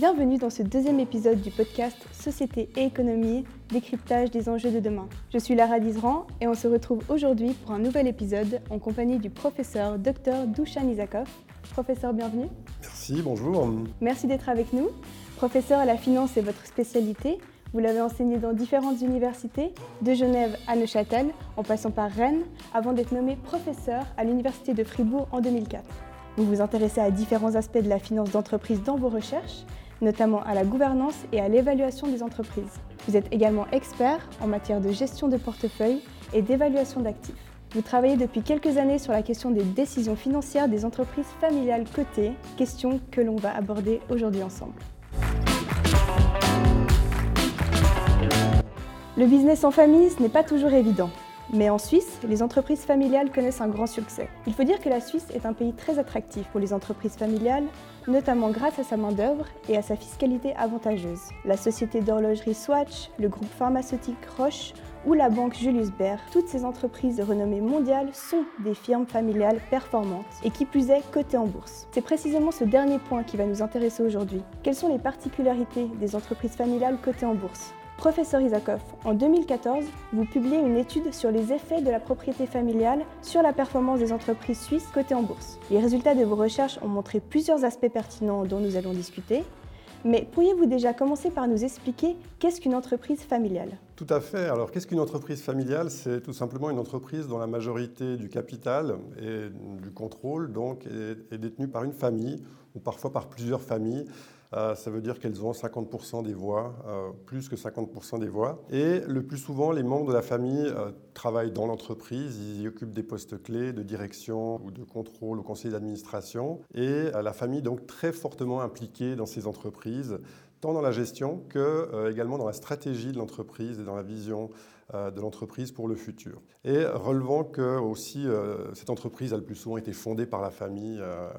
Bienvenue 0.00 0.38
dans 0.38 0.48
ce 0.48 0.62
deuxième 0.62 0.98
épisode 0.98 1.42
du 1.42 1.50
podcast 1.50 1.94
Société 2.10 2.70
et 2.74 2.84
économie, 2.84 3.44
décryptage 3.68 4.30
des 4.30 4.48
enjeux 4.48 4.70
de 4.70 4.80
demain. 4.80 5.06
Je 5.30 5.36
suis 5.36 5.54
Lara 5.54 5.78
Dizran 5.78 6.26
et 6.40 6.48
on 6.48 6.54
se 6.54 6.66
retrouve 6.66 7.02
aujourd'hui 7.10 7.52
pour 7.52 7.72
un 7.72 7.80
nouvel 7.80 8.06
épisode 8.06 8.62
en 8.70 8.78
compagnie 8.78 9.18
du 9.18 9.28
professeur 9.28 9.98
Dr 9.98 10.46
Dushan 10.46 10.88
Isakov. 10.88 11.28
Professeur, 11.72 12.14
bienvenue. 12.14 12.46
Merci, 12.80 13.20
bonjour. 13.20 13.68
Merci 14.00 14.26
d'être 14.26 14.48
avec 14.48 14.72
nous. 14.72 14.88
Professeur, 15.36 15.84
la 15.84 15.98
finance 15.98 16.34
est 16.38 16.40
votre 16.40 16.64
spécialité. 16.64 17.36
Vous 17.74 17.80
l'avez 17.80 18.00
enseigné 18.00 18.38
dans 18.38 18.54
différentes 18.54 19.02
universités, 19.02 19.74
de 20.00 20.14
Genève 20.14 20.56
à 20.66 20.76
Neuchâtel, 20.76 21.26
en 21.58 21.62
passant 21.62 21.90
par 21.90 22.10
Rennes, 22.10 22.44
avant 22.72 22.94
d'être 22.94 23.12
nommé 23.12 23.36
professeur 23.36 24.06
à 24.16 24.24
l'Université 24.24 24.72
de 24.72 24.82
Fribourg 24.82 25.28
en 25.30 25.42
2004. 25.42 25.84
Vous 26.38 26.46
vous 26.46 26.62
intéressez 26.62 27.02
à 27.02 27.10
différents 27.10 27.54
aspects 27.54 27.82
de 27.82 27.88
la 27.90 27.98
finance 27.98 28.30
d'entreprise 28.30 28.82
dans 28.82 28.96
vos 28.96 29.10
recherches 29.10 29.66
notamment 30.00 30.42
à 30.42 30.54
la 30.54 30.64
gouvernance 30.64 31.16
et 31.32 31.40
à 31.40 31.48
l'évaluation 31.48 32.06
des 32.06 32.22
entreprises. 32.22 32.80
Vous 33.06 33.16
êtes 33.16 33.32
également 33.32 33.66
expert 33.72 34.18
en 34.40 34.46
matière 34.46 34.80
de 34.80 34.90
gestion 34.90 35.28
de 35.28 35.36
portefeuille 35.36 36.02
et 36.32 36.42
d'évaluation 36.42 37.00
d'actifs. 37.00 37.34
Vous 37.72 37.82
travaillez 37.82 38.16
depuis 38.16 38.42
quelques 38.42 38.78
années 38.78 38.98
sur 38.98 39.12
la 39.12 39.22
question 39.22 39.50
des 39.50 39.62
décisions 39.62 40.16
financières 40.16 40.68
des 40.68 40.84
entreprises 40.84 41.28
familiales 41.40 41.84
cotées, 41.94 42.32
question 42.56 43.00
que 43.10 43.20
l'on 43.20 43.36
va 43.36 43.56
aborder 43.56 44.00
aujourd'hui 44.10 44.42
ensemble. 44.42 44.74
Le 49.16 49.26
business 49.26 49.64
en 49.64 49.70
famille, 49.70 50.10
ce 50.10 50.22
n'est 50.22 50.28
pas 50.28 50.42
toujours 50.42 50.72
évident. 50.72 51.10
Mais 51.52 51.68
en 51.68 51.78
Suisse, 51.78 52.20
les 52.28 52.42
entreprises 52.42 52.82
familiales 52.82 53.32
connaissent 53.32 53.60
un 53.60 53.68
grand 53.68 53.88
succès. 53.88 54.28
Il 54.46 54.54
faut 54.54 54.62
dire 54.62 54.78
que 54.78 54.88
la 54.88 55.00
Suisse 55.00 55.26
est 55.34 55.46
un 55.46 55.52
pays 55.52 55.72
très 55.72 55.98
attractif 55.98 56.46
pour 56.48 56.60
les 56.60 56.72
entreprises 56.72 57.16
familiales, 57.16 57.64
notamment 58.06 58.50
grâce 58.50 58.78
à 58.78 58.84
sa 58.84 58.96
main-d'œuvre 58.96 59.46
et 59.68 59.76
à 59.76 59.82
sa 59.82 59.96
fiscalité 59.96 60.54
avantageuse. 60.54 61.20
La 61.44 61.56
société 61.56 62.02
d'horlogerie 62.02 62.54
Swatch, 62.54 63.10
le 63.18 63.28
groupe 63.28 63.50
pharmaceutique 63.50 64.24
Roche 64.38 64.74
ou 65.06 65.14
la 65.14 65.28
banque 65.28 65.54
Julius 65.54 65.90
Baer, 65.90 66.18
toutes 66.30 66.46
ces 66.46 66.64
entreprises 66.64 67.16
de 67.16 67.22
renommée 67.24 67.60
mondiale 67.60 68.10
sont 68.12 68.44
des 68.60 68.74
firmes 68.74 69.06
familiales 69.06 69.58
performantes 69.70 70.26
et 70.44 70.50
qui 70.50 70.66
plus 70.66 70.90
est 70.90 71.02
cotées 71.10 71.38
en 71.38 71.46
bourse. 71.46 71.88
C'est 71.90 72.00
précisément 72.00 72.52
ce 72.52 72.64
dernier 72.64 72.98
point 72.98 73.24
qui 73.24 73.36
va 73.36 73.46
nous 73.46 73.62
intéresser 73.62 74.04
aujourd'hui. 74.04 74.42
Quelles 74.62 74.74
sont 74.76 74.92
les 74.92 74.98
particularités 74.98 75.86
des 75.98 76.14
entreprises 76.14 76.54
familiales 76.54 76.98
cotées 77.02 77.26
en 77.26 77.34
bourse? 77.34 77.72
Professeur 78.00 78.40
Isakov, 78.40 78.80
en 79.04 79.12
2014, 79.12 79.84
vous 80.14 80.24
publiez 80.24 80.58
une 80.58 80.78
étude 80.78 81.12
sur 81.12 81.30
les 81.30 81.52
effets 81.52 81.82
de 81.82 81.90
la 81.90 82.00
propriété 82.00 82.46
familiale 82.46 83.00
sur 83.20 83.42
la 83.42 83.52
performance 83.52 84.00
des 84.00 84.10
entreprises 84.10 84.58
suisses 84.58 84.86
cotées 84.86 85.14
en 85.14 85.22
bourse. 85.22 85.58
Les 85.70 85.80
résultats 85.80 86.14
de 86.14 86.24
vos 86.24 86.34
recherches 86.34 86.78
ont 86.80 86.88
montré 86.88 87.20
plusieurs 87.20 87.62
aspects 87.62 87.90
pertinents 87.92 88.44
dont 88.44 88.58
nous 88.58 88.76
allons 88.76 88.94
discuter. 88.94 89.44
Mais 90.06 90.26
pourriez-vous 90.32 90.64
déjà 90.64 90.94
commencer 90.94 91.28
par 91.28 91.46
nous 91.46 91.62
expliquer 91.62 92.16
qu'est-ce 92.38 92.62
qu'une 92.62 92.74
entreprise 92.74 93.20
familiale? 93.20 93.72
Tout 93.96 94.06
à 94.08 94.22
fait. 94.22 94.48
Alors, 94.48 94.70
qu'est-ce 94.70 94.86
qu'une 94.86 95.00
entreprise 95.00 95.42
familiale? 95.42 95.90
C'est 95.90 96.22
tout 96.22 96.32
simplement 96.32 96.70
une 96.70 96.78
entreprise 96.78 97.28
dont 97.28 97.36
la 97.36 97.46
majorité 97.46 98.16
du 98.16 98.30
capital 98.30 98.96
et 99.20 99.50
du 99.82 99.90
contrôle 99.90 100.50
est 101.30 101.36
détenue 101.36 101.68
par 101.68 101.84
une 101.84 101.92
famille 101.92 102.42
ou 102.74 102.80
parfois 102.80 103.12
par 103.12 103.26
plusieurs 103.26 103.60
familles. 103.60 104.06
Euh, 104.52 104.74
ça 104.74 104.90
veut 104.90 105.00
dire 105.00 105.20
qu'elles 105.20 105.44
ont 105.44 105.52
50% 105.52 106.24
des 106.24 106.34
voix, 106.34 106.74
euh, 106.86 107.10
plus 107.26 107.48
que 107.48 107.54
50% 107.54 108.18
des 108.18 108.28
voix. 108.28 108.64
Et 108.70 109.00
le 109.06 109.22
plus 109.22 109.38
souvent, 109.38 109.70
les 109.70 109.84
membres 109.84 110.08
de 110.08 110.12
la 110.12 110.22
famille 110.22 110.66
euh, 110.66 110.90
travaillent 111.14 111.52
dans 111.52 111.66
l'entreprise, 111.66 112.36
ils 112.36 112.62
y 112.62 112.68
occupent 112.68 112.92
des 112.92 113.04
postes 113.04 113.40
clés 113.42 113.72
de 113.72 113.82
direction 113.82 114.60
ou 114.64 114.72
de 114.72 114.82
contrôle 114.82 115.38
au 115.38 115.42
conseil 115.42 115.70
d'administration. 115.70 116.60
Et 116.74 117.10
la 117.10 117.32
famille 117.32 117.58
est 117.58 117.62
donc 117.62 117.86
très 117.86 118.12
fortement 118.12 118.60
impliquée 118.60 119.14
dans 119.14 119.26
ces 119.26 119.46
entreprises, 119.46 120.18
tant 120.60 120.72
dans 120.72 120.80
la 120.80 120.92
gestion 120.92 121.42
que 121.48 122.10
également 122.10 122.38
dans 122.38 122.46
la 122.46 122.52
stratégie 122.52 123.12
de 123.12 123.18
l'entreprise 123.18 123.78
et 123.78 123.84
dans 123.84 123.96
la 123.96 124.02
vision 124.02 124.50
de 124.92 125.20
l'entreprise 125.20 125.72
pour 125.72 125.88
le 125.88 125.94
futur. 125.94 126.42
Et 126.64 126.84
relevant 126.84 127.44
que 127.44 127.78
aussi 127.78 128.26
euh, 128.26 128.74
cette 128.74 128.90
entreprise 128.90 129.32
a 129.32 129.36
le 129.36 129.44
plus 129.44 129.54
souvent 129.54 129.76
été 129.76 129.92
fondée 129.92 130.26
par 130.26 130.40
la 130.40 130.50
famille, 130.50 130.98
euh, 131.00 131.30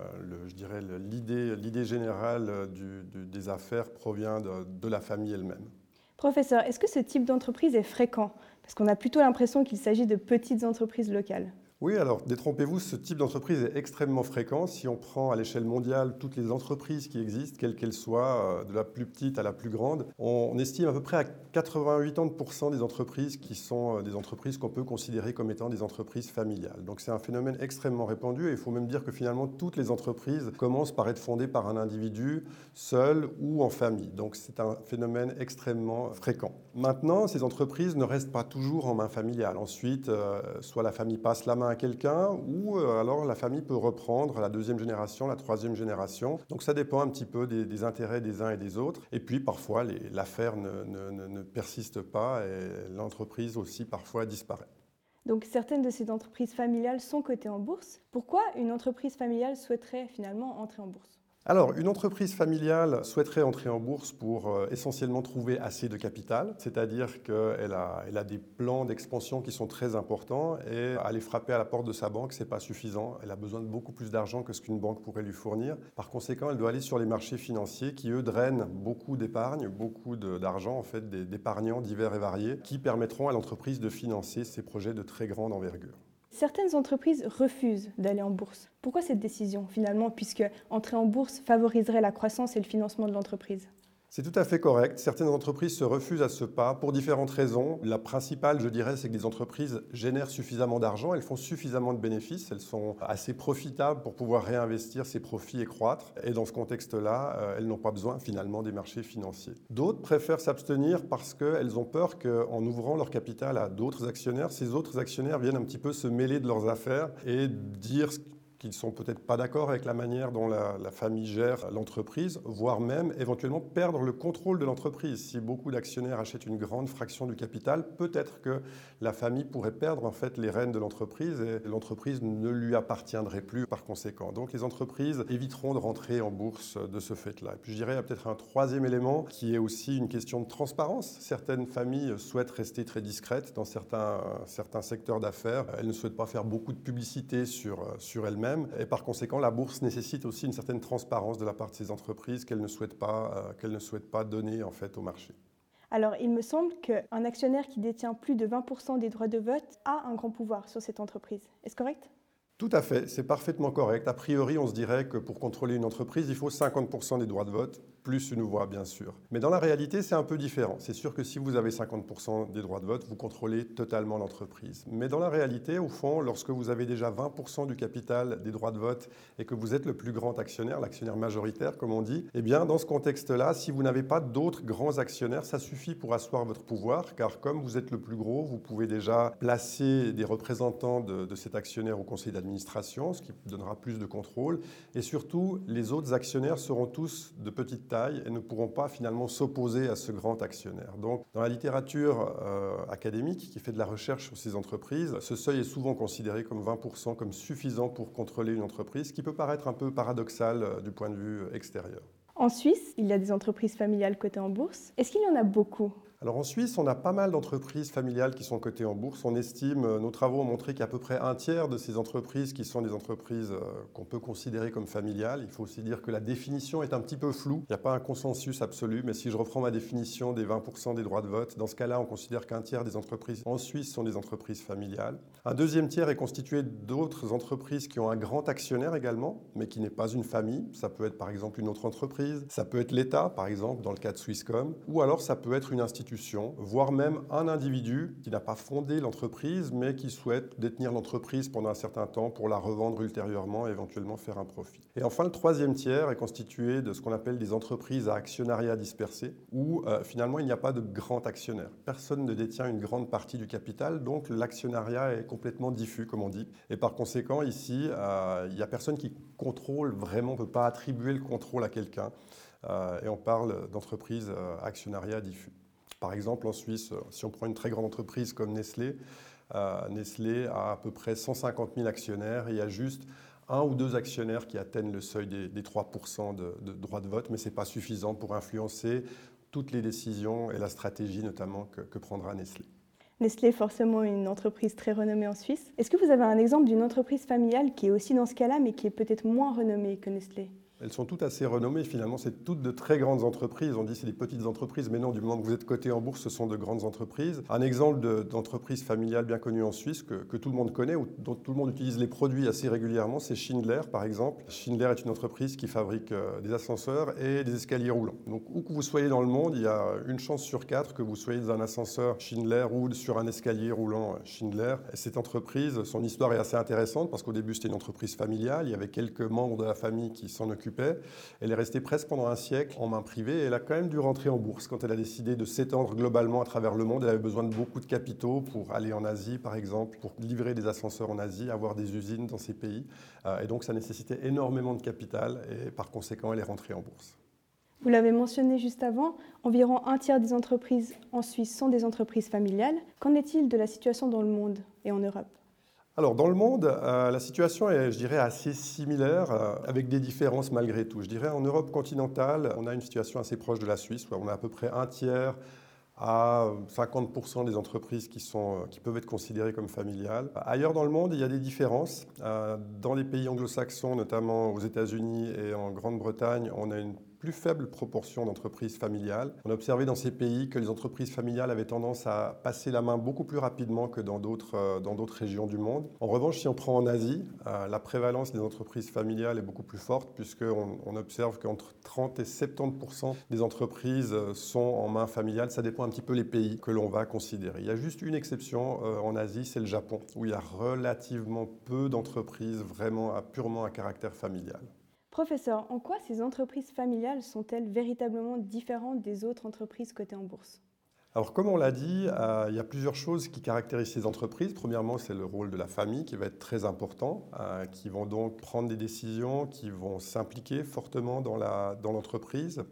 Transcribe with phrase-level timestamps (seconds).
[0.47, 2.69] je dirais l'idée générale
[3.13, 5.69] des affaires provient de la famille elle-même.
[6.17, 8.31] Professeur, est-ce que ce type d'entreprise est fréquent?
[8.61, 11.51] Parce qu'on a plutôt l'impression qu'il s'agit de petites entreprises locales.
[11.81, 14.67] Oui, alors détrompez-vous, ce type d'entreprise est extrêmement fréquent.
[14.67, 18.63] Si on prend à l'échelle mondiale toutes les entreprises qui existent, quelles qu'elles soient, euh,
[18.65, 21.23] de la plus petite à la plus grande, on estime à peu près à
[21.55, 26.29] 88% des entreprises qui sont euh, des entreprises qu'on peut considérer comme étant des entreprises
[26.29, 26.85] familiales.
[26.85, 29.89] Donc c'est un phénomène extrêmement répandu et il faut même dire que finalement toutes les
[29.89, 32.43] entreprises commencent par être fondées par un individu
[32.75, 34.11] seul ou en famille.
[34.11, 36.51] Donc c'est un phénomène extrêmement fréquent.
[36.75, 39.57] Maintenant, ces entreprises ne restent pas toujours en main familiale.
[39.57, 43.75] Ensuite, euh, soit la famille passe la main quelqu'un, ou euh, alors la famille peut
[43.75, 46.39] reprendre la deuxième génération, la troisième génération.
[46.49, 49.01] Donc ça dépend un petit peu des, intérêts des uns et des autres.
[49.11, 54.67] Et puis parfois, l'affaire ne persiste pas et l'entreprise aussi parfois disparaît.
[55.25, 58.01] Donc certaines de ces entreprises familiales sont cotées en bourse.
[58.11, 61.20] Pourquoi une entreprise familiale souhaiterait finalement entrer en bourse?
[61.43, 66.53] Alors, une entreprise familiale souhaiterait entrer en bourse pour euh, essentiellement trouver assez de capital,
[66.59, 71.51] c'est-à-dire qu'elle a, elle a des plans d'expansion qui sont très importants et aller frapper
[71.53, 73.17] à la porte de sa banque, ce n'est pas suffisant.
[73.23, 75.77] Elle a besoin de beaucoup plus d'argent que ce qu'une banque pourrait lui fournir.
[75.95, 80.17] Par conséquent, elle doit aller sur les marchés financiers qui, eux, drainent beaucoup d'épargne, beaucoup
[80.17, 84.93] d'argent, en fait, d'épargnants divers et variés, qui permettront à l'entreprise de financer ses projets
[84.93, 85.97] de très grande envergure.
[86.31, 88.71] Certaines entreprises refusent d'aller en bourse.
[88.81, 93.11] Pourquoi cette décision finalement, puisque entrer en bourse favoriserait la croissance et le financement de
[93.11, 93.67] l'entreprise?
[94.13, 94.99] C'est tout à fait correct.
[94.99, 97.79] Certaines entreprises se refusent à ce pas pour différentes raisons.
[97.81, 101.99] La principale, je dirais, c'est que les entreprises génèrent suffisamment d'argent, elles font suffisamment de
[101.99, 106.13] bénéfices, elles sont assez profitables pour pouvoir réinvestir ces profits et croître.
[106.25, 109.53] Et dans ce contexte-là, euh, elles n'ont pas besoin finalement des marchés financiers.
[109.69, 114.73] D'autres préfèrent s'abstenir parce qu'elles ont peur qu'en ouvrant leur capital à d'autres actionnaires, ces
[114.73, 118.09] autres actionnaires viennent un petit peu se mêler de leurs affaires et dire
[118.61, 122.79] qui ne sont peut-être pas d'accord avec la manière dont la, famille gère l'entreprise, voire
[122.79, 125.29] même éventuellement perdre le contrôle de l'entreprise.
[125.29, 128.61] Si beaucoup d'actionnaires achètent une grande fraction du capital, peut-être que
[128.99, 133.41] la famille pourrait perdre en fait les rênes de l'entreprise et l'entreprise ne lui appartiendrait
[133.41, 134.31] plus par conséquent.
[134.31, 137.53] Donc les entreprises éviteront de rentrer en bourse de ce fait-là.
[137.55, 141.17] Et puis je dirais peut-être un troisième élément qui est aussi une question de transparence.
[141.19, 145.65] Certaines familles souhaitent rester très discrètes dans certains, certains secteurs d'affaires.
[145.79, 149.51] Elles ne souhaitent pas faire beaucoup de publicité sur, sur elles-mêmes et par conséquent, la
[149.51, 152.97] bourse nécessite aussi une certaine transparence de la part de ces entreprises qu'elles ne souhaitent
[152.97, 155.33] pas, euh, ne souhaitent pas donner en fait au marché.
[155.93, 159.79] Alors, il me semble qu'un actionnaire qui détient plus de 20% des droits de vote
[159.83, 161.41] a un grand pouvoir sur cette entreprise.
[161.65, 162.09] Est-ce correct?
[162.57, 164.07] Tout à fait, c'est parfaitement correct.
[164.07, 167.43] A priori, on se dirait que pour contrôler une entreprise, il faut 50% des droits
[167.43, 169.13] de vote, plus une voix, bien sûr.
[169.31, 170.75] Mais dans la réalité, c'est un peu différent.
[170.79, 174.85] C'est sûr que si vous avez 50% des droits de vote, vous contrôlez totalement l'entreprise.
[174.89, 178.71] Mais dans la réalité, au fond, lorsque vous avez déjà 20% du capital des droits
[178.71, 179.09] de vote
[179.39, 182.65] et que vous êtes le plus grand actionnaire, l'actionnaire majoritaire, comme on dit, eh bien,
[182.65, 186.63] dans ce contexte-là, si vous n'avez pas d'autres grands actionnaires, ça suffit pour asseoir votre
[186.63, 191.35] pouvoir, car comme vous êtes le plus gros, vous pouvez déjà placer des représentants de,
[191.35, 194.59] cet actionnaire au conseil d'administration ce qui donnera plus de contrôle.
[194.95, 197.87] Et surtout, les autres actionnaires seront tous de petite
[198.25, 200.95] et ne pourront pas finalement s'opposer à ce grand actionnaire.
[200.97, 205.35] Donc, dans la littérature euh, académique qui fait de la recherche sur ces entreprises, ce
[205.35, 209.35] seuil est souvent considéré comme 20%, comme suffisant pour contrôler une entreprise, ce qui peut
[209.35, 212.01] paraître un peu paradoxal euh, du point de vue extérieur.
[212.35, 214.93] En Suisse, il y a des entreprises familiales cotées en bourse.
[214.97, 215.93] Est-ce qu'il y en a beaucoup?
[216.23, 219.25] Alors en Suisse, on a pas mal d'entreprises familiales qui sont cotées en bourse.
[219.25, 221.67] On estime, euh, nos travaux ont montré qu'il y a à peu près un tiers
[221.67, 223.59] de ces entreprises qui sont des entreprises euh,
[223.95, 225.41] qu'on peut considérer comme familiales.
[225.43, 227.63] Il faut aussi dire que la définition est un petit peu floue.
[227.67, 230.93] Il n'y a pas un consensus absolu, mais si je reprends ma définition des 20%
[230.93, 233.91] des droits de vote, dans ce cas-là, on considère qu'un tiers des entreprises en Suisse
[233.91, 235.17] sont des entreprises familiales.
[235.43, 239.79] Un deuxième tiers est constitué d'autres entreprises qui ont un grand actionnaire également, mais qui
[239.79, 240.67] n'est pas une famille.
[240.71, 243.91] Ça peut être par exemple une autre entreprise, ça peut être l'État, par exemple, dans
[243.91, 246.10] le cas de Swisscom, ou alors ça peut être une institution
[246.57, 251.69] voire même un individu qui n'a pas fondé l'entreprise, mais qui souhaite détenir l'entreprise pendant
[251.69, 254.81] un certain temps pour la revendre ultérieurement et éventuellement faire un profit.
[254.95, 258.75] Et enfin, le troisième tiers est constitué de ce qu'on appelle des entreprises à actionnariat
[258.75, 261.69] dispersé, où euh, finalement il n'y a pas de grand actionnaire.
[261.85, 266.29] Personne ne détient une grande partie du capital, donc l'actionnariat est complètement diffus, comme on
[266.29, 266.47] dit.
[266.69, 270.65] Et par conséquent, ici, euh, il n'y a personne qui contrôle vraiment, ne peut pas
[270.65, 272.11] attribuer le contrôle à quelqu'un.
[272.69, 274.31] Euh, et on parle d'entreprises
[274.61, 275.51] actionnariat diffus.
[276.01, 278.97] Par exemple, en Suisse, si on prend une très grande entreprise comme Nestlé,
[279.53, 283.03] euh, Nestlé a à peu près 150 000 actionnaires et il y a juste
[283.47, 287.29] un ou deux actionnaires qui atteignent le seuil des, 3% de, de droits de vote,
[287.29, 289.03] mais ce n'est pas suffisant pour influencer
[289.51, 292.65] toutes les décisions et la stratégie notamment que, que prendra Nestlé.
[293.19, 295.71] Nestlé est forcément une entreprise très renommée en Suisse.
[295.77, 298.57] Est-ce que vous avez un exemple d'une entreprise familiale qui est aussi dans ce cas-là,
[298.59, 300.49] mais qui est peut-être moins renommée que Nestlé?
[300.81, 301.83] Elles sont toutes assez renommées.
[301.83, 303.75] Finalement, c'est toutes de très grandes entreprises.
[303.75, 306.01] On dit c'est des petites entreprises, mais non, du moment que vous êtes coté en
[306.01, 307.43] bourse, ce sont de grandes entreprises.
[307.49, 311.35] Un exemple d'entreprise familiale bien connue en Suisse, que, tout le monde connaît, ou dont
[311.35, 314.43] tout le monde utilise les produits assez régulièrement, c'est Schindler, par exemple.
[314.47, 318.15] Schindler est une entreprise qui fabrique euh, des ascenseurs et des escaliers roulants.
[318.25, 320.95] Donc, où que vous soyez dans le monde, il y a une chance sur quatre
[320.95, 324.77] que vous soyez dans un ascenseur Schindler ou sur un escalier roulant Schindler.
[324.95, 328.67] cette entreprise, son histoire est assez intéressante parce qu'au début, c'était une entreprise familiale.
[328.67, 330.70] Il y avait quelques membres de la famille qui s'en occupaient
[331.39, 333.89] elle est restée presque pendant un siècle en main privée et elle a quand même
[333.89, 337.03] dû rentrer en bourse quand elle a décidé de s'étendre globalement à travers le monde.
[337.03, 340.53] Elle avait besoin de beaucoup de capitaux pour aller en Asie, par exemple, pour livrer
[340.53, 342.85] des ascenseurs en Asie, avoir des usines dans ces pays.
[343.25, 346.81] Euh, et donc ça nécessitait énormément de capital et par conséquent, elle est rentrée en
[346.81, 347.17] bourse.
[347.81, 352.29] Vous l'avez mentionné juste avant, environ un tiers des entreprises en Suisse sont des entreprises
[352.29, 352.75] familiales.
[352.99, 355.25] Qu'en est-il de la situation dans le monde et en Europe?
[356.01, 359.99] Alors, dans le monde, euh, la situation est, je dirais, assez similaire, euh, avec des
[359.99, 361.03] différences malgré tout.
[361.03, 364.27] Je dirais, en Europe continentale, on a une situation assez proche de la Suisse, on
[364.27, 365.35] a à peu près un tiers
[365.95, 370.31] à 50% des entreprises qui, sont, euh, qui peuvent être considérées comme familiales.
[370.33, 372.07] Ailleurs dans le monde, il y a des différences.
[372.17, 377.69] Dans les pays anglo-saxons, notamment aux États-Unis et en Grande-Bretagne, on a une plus faible
[377.69, 379.31] proportion d'entreprises familiales.
[379.45, 382.81] On a observé dans ces pays que les entreprises familiales avaient tendance à passer la
[382.81, 385.87] main beaucoup plus rapidement que dans d'autres, euh, régions du monde.
[385.99, 389.61] En revanche, si on prend en Asie, euh, la prévalence des entreprises familiales est beaucoup
[389.61, 395.05] plus forte puisqu'on on observe qu'entre 30 et 70 des entreprises euh, sont en main
[395.05, 395.51] familiale.
[395.51, 397.59] Ça dépend un petit peu les pays que l'on va considérer.
[397.59, 400.39] Il y a juste une exception en Asie, c'est le Japon, où il y a
[400.39, 404.61] relativement peu d'entreprises vraiment à purement à caractère familial.
[405.11, 410.61] Professeur, en quoi ces entreprises familiales sont-elles véritablement différentes des autres entreprises cotées en bourse?
[411.13, 414.53] Alors, comme on l'a dit, euh, il y a plusieurs choses qui caractérisent ces entreprises.
[414.53, 418.05] Premièrement, c'est le rôle de la famille qui va être très important, euh, qui vont
[418.05, 422.55] donc prendre des décisions, qui vont s'impliquer fortement dans l'entreprise.
[422.55, 422.63] Dans